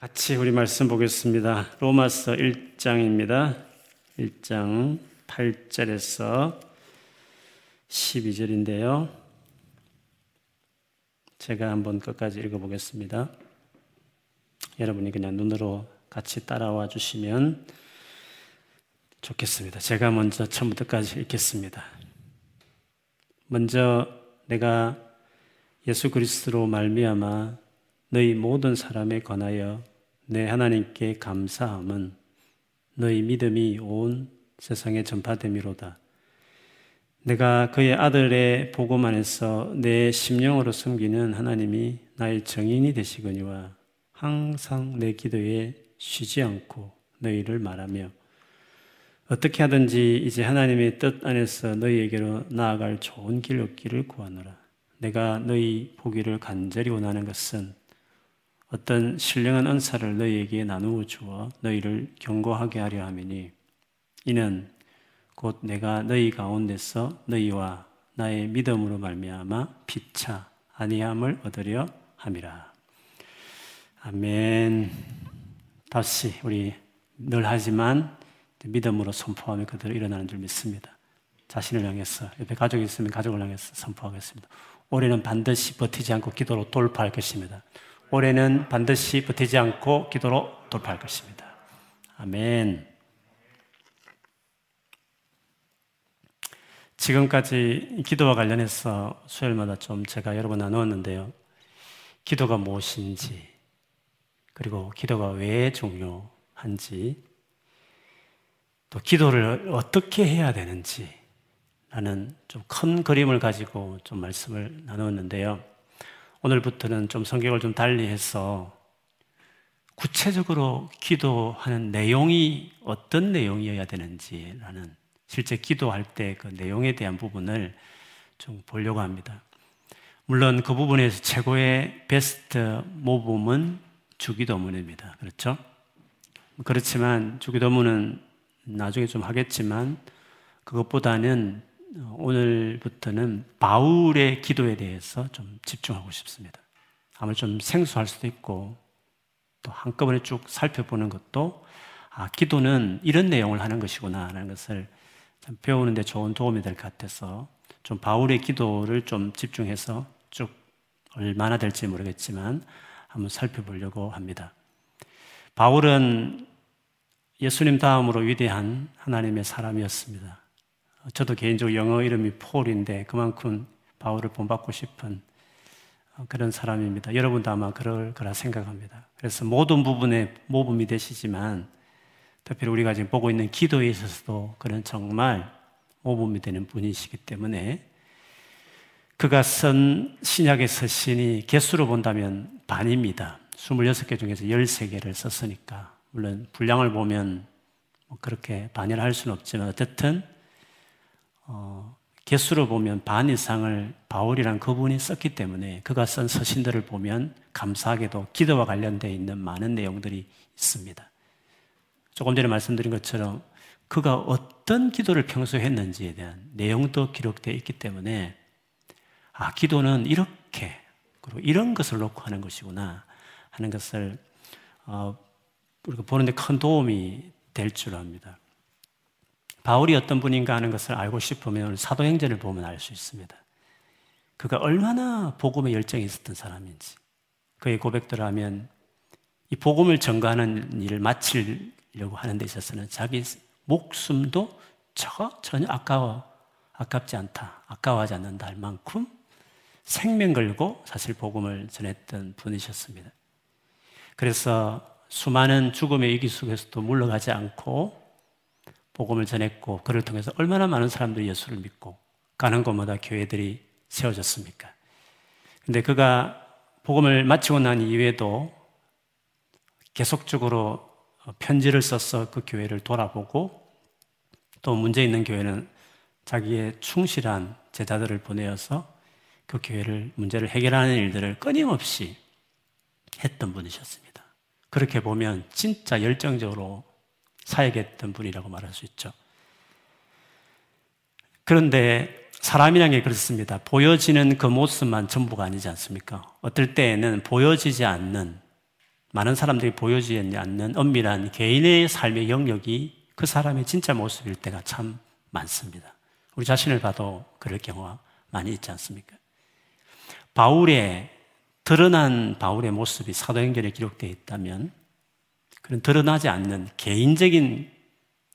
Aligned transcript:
같이 0.00 0.34
우리 0.34 0.50
말씀 0.50 0.88
보겠습니다. 0.88 1.76
로마서 1.78 2.32
1장입니다. 2.32 3.62
1장 4.18 4.98
8절에서 5.26 6.58
12절인데요. 7.86 9.14
제가 11.36 11.70
한번 11.70 12.00
끝까지 12.00 12.40
읽어보겠습니다. 12.40 13.30
여러분이 14.78 15.10
그냥 15.10 15.36
눈으로 15.36 15.86
같이 16.08 16.46
따라와 16.46 16.88
주시면 16.88 17.66
좋겠습니다. 19.20 19.80
제가 19.80 20.10
먼저 20.10 20.46
처음부터까지 20.46 21.20
읽겠습니다. 21.20 21.84
먼저 23.48 24.08
내가 24.46 24.96
예수 25.86 26.10
그리스도로 26.10 26.66
말미암아 26.66 27.58
너희 28.08 28.32
모든 28.32 28.74
사람에 28.74 29.20
관하여 29.20 29.89
내 30.30 30.46
하나님께 30.46 31.18
감사함은 31.18 32.12
너희 32.94 33.20
믿음이 33.20 33.80
온 33.80 34.30
세상에 34.60 35.02
전파됨이로다. 35.02 35.98
내가 37.24 37.72
그의 37.72 37.94
아들의 37.94 38.70
복음 38.70 39.06
안에서 39.06 39.72
내 39.74 40.12
심령으로 40.12 40.70
섬기는 40.70 41.34
하나님이 41.34 41.98
나의 42.14 42.44
정인이 42.44 42.94
되시거니와 42.94 43.74
항상 44.12 45.00
내 45.00 45.14
기도에 45.14 45.74
쉬지 45.98 46.42
않고 46.42 46.92
너희를 47.18 47.58
말하며 47.58 48.08
어떻게 49.30 49.64
하든지 49.64 50.22
이제 50.24 50.44
하나님의 50.44 51.00
뜻 51.00 51.26
안에서 51.26 51.74
너희에게로 51.74 52.44
나아갈 52.50 53.00
좋은 53.00 53.42
길 53.42 53.60
얻기를 53.62 54.06
구하노라. 54.06 54.56
내가 54.98 55.40
너희 55.40 55.96
보기를 55.96 56.38
간절히 56.38 56.90
원하는 56.90 57.24
것은 57.24 57.79
어떤 58.72 59.18
신령한 59.18 59.66
은사를 59.66 60.16
너희에게 60.16 60.64
나누어 60.64 61.04
주어 61.04 61.48
너희를 61.60 62.14
경고하게 62.20 62.78
하려 62.78 63.04
함이니 63.04 63.50
이는 64.26 64.70
곧 65.34 65.58
내가 65.62 66.02
너희 66.02 66.30
가운데서 66.30 67.24
너희와 67.26 67.86
나의 68.14 68.46
믿음으로 68.48 68.98
말미암아 68.98 69.66
피차 69.86 70.50
아니함을 70.74 71.40
얻으려 71.42 71.86
함이라. 72.16 72.72
아멘. 74.02 74.90
다시 75.90 76.34
우리 76.44 76.74
늘 77.18 77.46
하지만 77.46 78.16
믿음으로 78.64 79.10
선포하며 79.10 79.66
그대로 79.66 79.94
일어나는 79.94 80.28
줄 80.28 80.38
믿습니다. 80.38 80.96
자신을 81.48 81.84
향해서 81.84 82.30
옆에 82.38 82.54
가족이 82.54 82.84
있으면 82.84 83.10
가족을 83.10 83.40
향해서 83.40 83.74
선포하겠습니다. 83.74 84.48
올해는 84.90 85.22
반드시 85.22 85.76
버티지 85.76 86.12
않고 86.12 86.30
기도로 86.30 86.70
돌파할 86.70 87.10
것입니다. 87.10 87.64
올해는 88.10 88.68
반드시 88.68 89.24
버티지 89.24 89.56
않고 89.56 90.10
기도로 90.10 90.50
돌파할 90.68 90.98
것입니다. 90.98 91.46
아멘. 92.16 92.88
지금까지 96.96 98.02
기도와 98.04 98.34
관련해서 98.34 99.22
수요일마다 99.26 99.76
좀 99.76 100.04
제가 100.04 100.36
여러 100.36 100.48
번 100.48 100.58
나누었는데요. 100.58 101.32
기도가 102.24 102.58
무엇인지, 102.58 103.48
그리고 104.52 104.90
기도가 104.90 105.30
왜 105.30 105.72
중요한지, 105.72 107.24
또 108.90 108.98
기도를 108.98 109.70
어떻게 109.72 110.26
해야 110.26 110.52
되는지, 110.52 111.08
라는 111.90 112.36
좀 112.48 112.62
큰 112.68 113.02
그림을 113.02 113.38
가지고 113.38 113.98
좀 114.04 114.18
말씀을 114.20 114.84
나누었는데요. 114.84 115.69
오늘부터는 116.42 117.08
좀 117.08 117.24
성경을 117.24 117.60
좀 117.60 117.74
달리해서 117.74 118.74
구체적으로 119.94 120.88
기도하는 120.98 121.90
내용이 121.90 122.72
어떤 122.82 123.32
내용이어야 123.32 123.84
되는지라는 123.84 124.96
실제 125.26 125.56
기도할 125.56 126.02
때 126.02 126.36
그 126.38 126.48
내용에 126.48 126.94
대한 126.94 127.18
부분을 127.18 127.74
좀 128.38 128.62
보려고 128.64 129.00
합니다. 129.00 129.42
물론 130.24 130.62
그 130.62 130.74
부분에서 130.74 131.20
최고의 131.22 132.06
베스트 132.08 132.82
모범은 132.94 133.78
주기도문입니다. 134.16 135.16
그렇죠? 135.20 135.58
그렇지만 136.64 137.38
주기도문은 137.40 138.22
나중에 138.64 139.06
좀 139.06 139.22
하겠지만 139.22 139.98
그것보다는 140.64 141.62
오늘부터는 142.18 143.44
바울의 143.58 144.42
기도에 144.42 144.76
대해서 144.76 145.26
좀 145.32 145.58
집중하고 145.64 146.10
싶습니다. 146.10 146.60
아무래도 147.18 147.40
좀 147.40 147.60
생소할 147.60 148.06
수도 148.06 148.26
있고 148.26 148.76
또 149.62 149.72
한꺼번에 149.72 150.22
쭉 150.22 150.42
살펴보는 150.48 151.08
것도 151.08 151.64
아, 152.10 152.28
기도는 152.28 153.00
이런 153.02 153.26
내용을 153.26 153.60
하는 153.60 153.78
것이구나 153.78 154.28
라는 154.28 154.48
것을 154.48 154.88
배우는데 155.62 156.02
좋은 156.02 156.34
도움이 156.34 156.62
될 156.62 156.74
것 156.74 156.82
같아서 156.82 157.48
좀 157.82 157.98
바울의 157.98 158.40
기도를 158.40 159.06
좀 159.06 159.32
집중해서 159.32 160.06
쭉 160.30 160.50
얼마나 161.16 161.56
될지 161.56 161.86
모르겠지만 161.86 162.64
한번 163.08 163.28
살펴보려고 163.28 164.10
합니다. 164.10 164.52
바울은 165.54 166.46
예수님 167.40 167.78
다음으로 167.78 168.20
위대한 168.20 168.88
하나님의 168.98 169.44
사람이었습니다. 169.44 170.39
저도 171.14 171.34
개인적으로 171.34 171.74
영어 171.74 172.02
이름이 172.02 172.32
폴인데 172.38 173.04
그만큼 173.04 173.66
바울을 173.98 174.30
본받고 174.30 174.72
싶은 174.72 175.22
그런 176.28 176.50
사람입니다. 176.50 177.14
여러분도 177.14 177.50
아마 177.50 177.72
그럴 177.72 178.12
거라 178.12 178.34
생각합니다. 178.34 179.06
그래서 179.16 179.44
모든 179.44 179.82
부분에 179.82 180.34
모범이 180.46 180.86
되시지만 180.86 181.68
특별히 182.44 182.72
우리가 182.72 182.94
지금 182.94 183.08
보고 183.08 183.30
있는 183.30 183.50
기도에 183.50 183.88
있어서도 183.88 184.56
그런 184.58 184.84
정말 184.84 185.50
모범이 186.02 186.40
되는 186.40 186.66
분이시기 186.66 187.18
때문에 187.18 187.86
그가 189.16 189.42
쓴 189.42 190.16
신약의 190.22 190.66
서신이 190.66 191.44
개수로 191.46 191.86
본다면 191.86 192.60
반입니다. 192.66 193.38
26개 193.52 194.18
중에서 194.18 194.44
13개를 194.44 195.12
썼으니까. 195.12 195.94
물론 196.10 196.46
분량을 196.52 196.92
보면 196.92 197.46
뭐 198.08 198.18
그렇게 198.20 198.70
반이라 198.72 199.12
수는 199.12 199.36
없지만 199.36 199.68
어쨌든 199.68 200.22
어, 201.52 201.96
개수로 202.24 202.68
보면 202.68 203.02
반 203.04 203.28
이상을 203.28 203.92
바울이란 204.08 204.60
그분이 204.60 204.98
썼기 205.00 205.34
때문에 205.34 205.80
그가 205.82 206.06
쓴 206.06 206.28
서신들을 206.28 206.82
보면 206.86 207.34
감사하게도 207.52 208.28
기도와 208.32 208.64
관련되어 208.66 209.10
있는 209.10 209.36
많은 209.38 209.74
내용들이 209.74 210.28
있습니다. 210.54 211.10
조금 212.14 212.36
전에 212.36 212.46
말씀드린 212.46 212.92
것처럼 212.92 213.42
그가 213.88 214.14
어떤 214.14 214.92
기도를 214.92 215.26
평소에 215.26 215.60
했는지에 215.60 216.14
대한 216.14 216.48
내용도 216.52 217.10
기록되어 217.10 217.52
있기 217.54 217.72
때문에 217.80 218.36
아, 219.32 219.52
기도는 219.54 220.06
이렇게 220.06 220.76
그리고 221.20 221.40
이런 221.40 221.74
것을 221.74 221.98
놓고 221.98 222.20
하는 222.22 222.40
것이구나 222.40 223.04
하는 223.50 223.70
것을 223.70 224.18
어, 224.86 225.18
우리가 225.86 226.04
보는데 226.04 226.32
큰 226.32 226.60
도움이 226.60 227.32
될 227.52 227.70
줄 227.70 227.96
압니다. 227.96 228.38
바울이 229.62 229.94
어떤 229.94 230.20
분인가 230.20 230.54
하는 230.54 230.70
것을 230.70 230.94
알고 230.94 231.18
싶으면 231.18 231.76
사도행전을 231.76 232.38
보면 232.38 232.64
알 232.64 232.78
수 232.78 232.92
있습니다. 232.92 233.36
그가 234.36 234.56
얼마나 234.56 235.34
복음에 235.36 235.72
열정이 235.72 236.02
있었던 236.04 236.34
사람인지 236.34 236.96
그의 237.58 237.78
고백들을 237.78 238.24
하면 238.24 238.68
이 239.50 239.56
복음을 239.56 239.98
전가하는 239.98 240.80
일을 240.80 240.98
마치려고 240.98 242.16
하는 242.16 242.38
데 242.38 242.46
있어서는 242.46 242.88
자기 242.88 243.22
목숨도 243.66 244.58
전혀 244.94 245.66
아까워, 245.68 246.24
아깝지 246.72 247.16
않다, 247.16 247.62
아까워하지 247.66 248.14
않는다 248.14 248.46
할 248.46 248.56
만큼 248.56 249.06
생명 249.84 250.32
걸고 250.32 250.82
사실 250.86 251.14
복음을 251.14 251.68
전했던 251.68 252.34
분이셨습니다. 252.36 253.10
그래서 254.16 254.86
수많은 255.08 255.72
죽음의 255.72 256.08
위기 256.10 256.28
속에서도 256.28 256.80
물러가지 256.80 257.30
않고 257.30 257.99
복음을 258.92 259.26
전했고 259.26 259.82
그를 259.82 260.02
통해서 260.02 260.32
얼마나 260.36 260.66
많은 260.66 260.88
사람들이 260.88 261.28
예수를 261.28 261.58
믿고 261.58 261.98
가는 262.36 262.62
곳마다 262.62 262.96
교회들이 262.96 263.64
세워졌습니까? 263.88 264.72
근데 265.64 265.82
그가 265.82 266.46
복음을 266.82 267.24
마치고 267.24 267.60
난 267.60 267.80
이후에도 267.80 268.52
계속적으로 269.94 270.88
편지를 271.38 271.82
써서 271.82 272.30
그 272.30 272.42
교회를 272.46 272.80
돌아보고 272.80 273.60
또 274.62 274.74
문제 274.74 275.04
있는 275.04 275.24
교회는 275.24 275.68
자기의 276.24 276.74
충실한 276.80 277.56
제자들을 277.72 278.18
보내어서 278.18 278.92
그 279.46 279.58
교회를 279.62 280.12
문제를 280.14 280.48
해결하는 280.48 280.96
일들을 280.96 281.38
끊임없이 281.40 282.16
했던 283.22 283.52
분이셨습니다. 283.52 284.24
그렇게 284.70 285.00
보면 285.00 285.44
진짜 285.52 286.02
열정적으로 286.02 286.84
사역했던 287.50 288.12
분이라고 288.12 288.48
말할 288.48 288.72
수 288.72 288.84
있죠. 288.86 289.12
그런데 291.44 292.28
사람이라는 292.32 292.92
게 292.92 293.02
그렇습니다. 293.02 293.58
보여지는 293.64 294.38
그 294.38 294.46
모습만 294.46 295.08
전부가 295.08 295.44
아니지 295.44 295.68
않습니까? 295.68 296.22
어떨 296.40 296.74
때에는 296.74 297.22
보여지지 297.22 297.84
않는 297.84 298.40
많은 299.12 299.34
사람들이 299.34 299.72
보여지지 299.72 300.36
않는 300.36 300.76
엄밀한 300.76 301.32
개인의 301.32 301.88
삶의 301.88 302.30
영역이 302.30 303.06
그 303.16 303.26
사람의 303.26 303.66
진짜 303.66 303.92
모습일 303.92 304.36
때가 304.36 304.62
참 304.62 304.98
많습니다. 305.30 305.94
우리 306.36 306.46
자신을 306.46 306.80
봐도 306.80 307.24
그럴 307.38 307.58
경우가 307.58 307.98
많이 308.30 308.52
있지 308.52 308.70
않습니까? 308.70 309.16
바울의 310.32 311.10
드러난 311.64 312.36
바울의 312.38 312.70
모습이 312.70 313.12
사도행전에 313.12 313.70
기록되어 313.70 314.08
있다면 314.08 314.72
그런 315.60 315.80
드러나지 315.80 316.28
않는 316.28 316.68
개인적인 316.76 317.70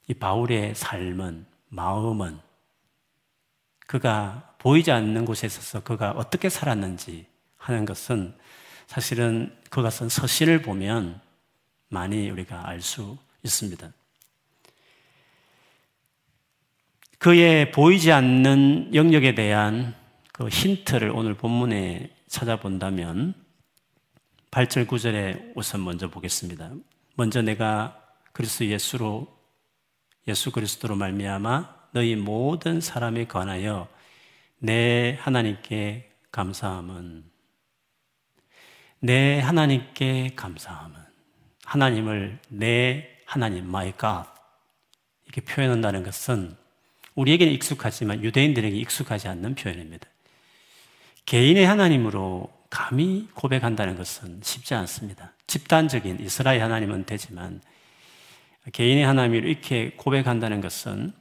이 0.07 0.13
바울의 0.13 0.75
삶은 0.75 1.45
마음은 1.69 2.39
그가 3.87 4.55
보이지 4.59 4.91
않는 4.91 5.25
곳에 5.25 5.47
있어서 5.47 5.81
그가 5.81 6.11
어떻게 6.11 6.49
살았는지 6.49 7.25
하는 7.57 7.85
것은 7.85 8.35
사실은 8.87 9.55
그가 9.69 9.89
쓴 9.89 10.09
서신을 10.09 10.61
보면 10.61 11.19
많이 11.89 12.29
우리가 12.29 12.67
알 12.67 12.81
수 12.81 13.17
있습니다. 13.43 13.91
그의 17.19 17.71
보이지 17.71 18.11
않는 18.11 18.93
영역에 18.93 19.35
대한 19.35 19.95
그 20.31 20.47
힌트를 20.47 21.09
오늘 21.09 21.33
본문에 21.33 22.11
찾아본다면 22.27 23.33
8절 24.51 24.87
9절에 24.87 25.53
우선 25.55 25.83
먼저 25.83 26.09
보겠습니다. 26.09 26.71
먼저 27.15 27.41
내가 27.41 28.01
그리스도 28.33 28.65
예수로 28.65 29.33
예수 30.27 30.51
그리스도로 30.51 30.95
말미암아 30.95 31.75
너희 31.91 32.15
모든 32.15 32.81
사람에 32.81 33.25
관하여 33.25 33.87
내 34.59 35.17
하나님께 35.21 36.11
감사함은 36.31 37.23
내 38.99 39.39
하나님께 39.39 40.33
감사함은 40.35 40.95
하나님을 41.63 42.39
내 42.49 43.09
하나님 43.25 43.65
my 43.65 43.93
God 43.99 44.29
이렇게 45.25 45.41
표현한다는 45.41 46.03
것은 46.03 46.57
우리에게는 47.15 47.53
익숙하지만 47.53 48.23
유대인들에게 48.23 48.75
익숙하지 48.75 49.29
않는 49.29 49.55
표현입니다. 49.55 50.07
개인의 51.25 51.65
하나님으로 51.65 52.51
감히 52.69 53.29
고백한다는 53.33 53.95
것은 53.95 54.41
쉽지 54.43 54.73
않습니다. 54.73 55.34
집단적인 55.47 56.19
이스라엘 56.21 56.61
하나님은 56.61 57.05
되지만 57.05 57.61
개인의 58.71 59.05
하나님을 59.05 59.45
이렇게 59.45 59.91
고백한다는 59.91 60.61
것은 60.61 61.13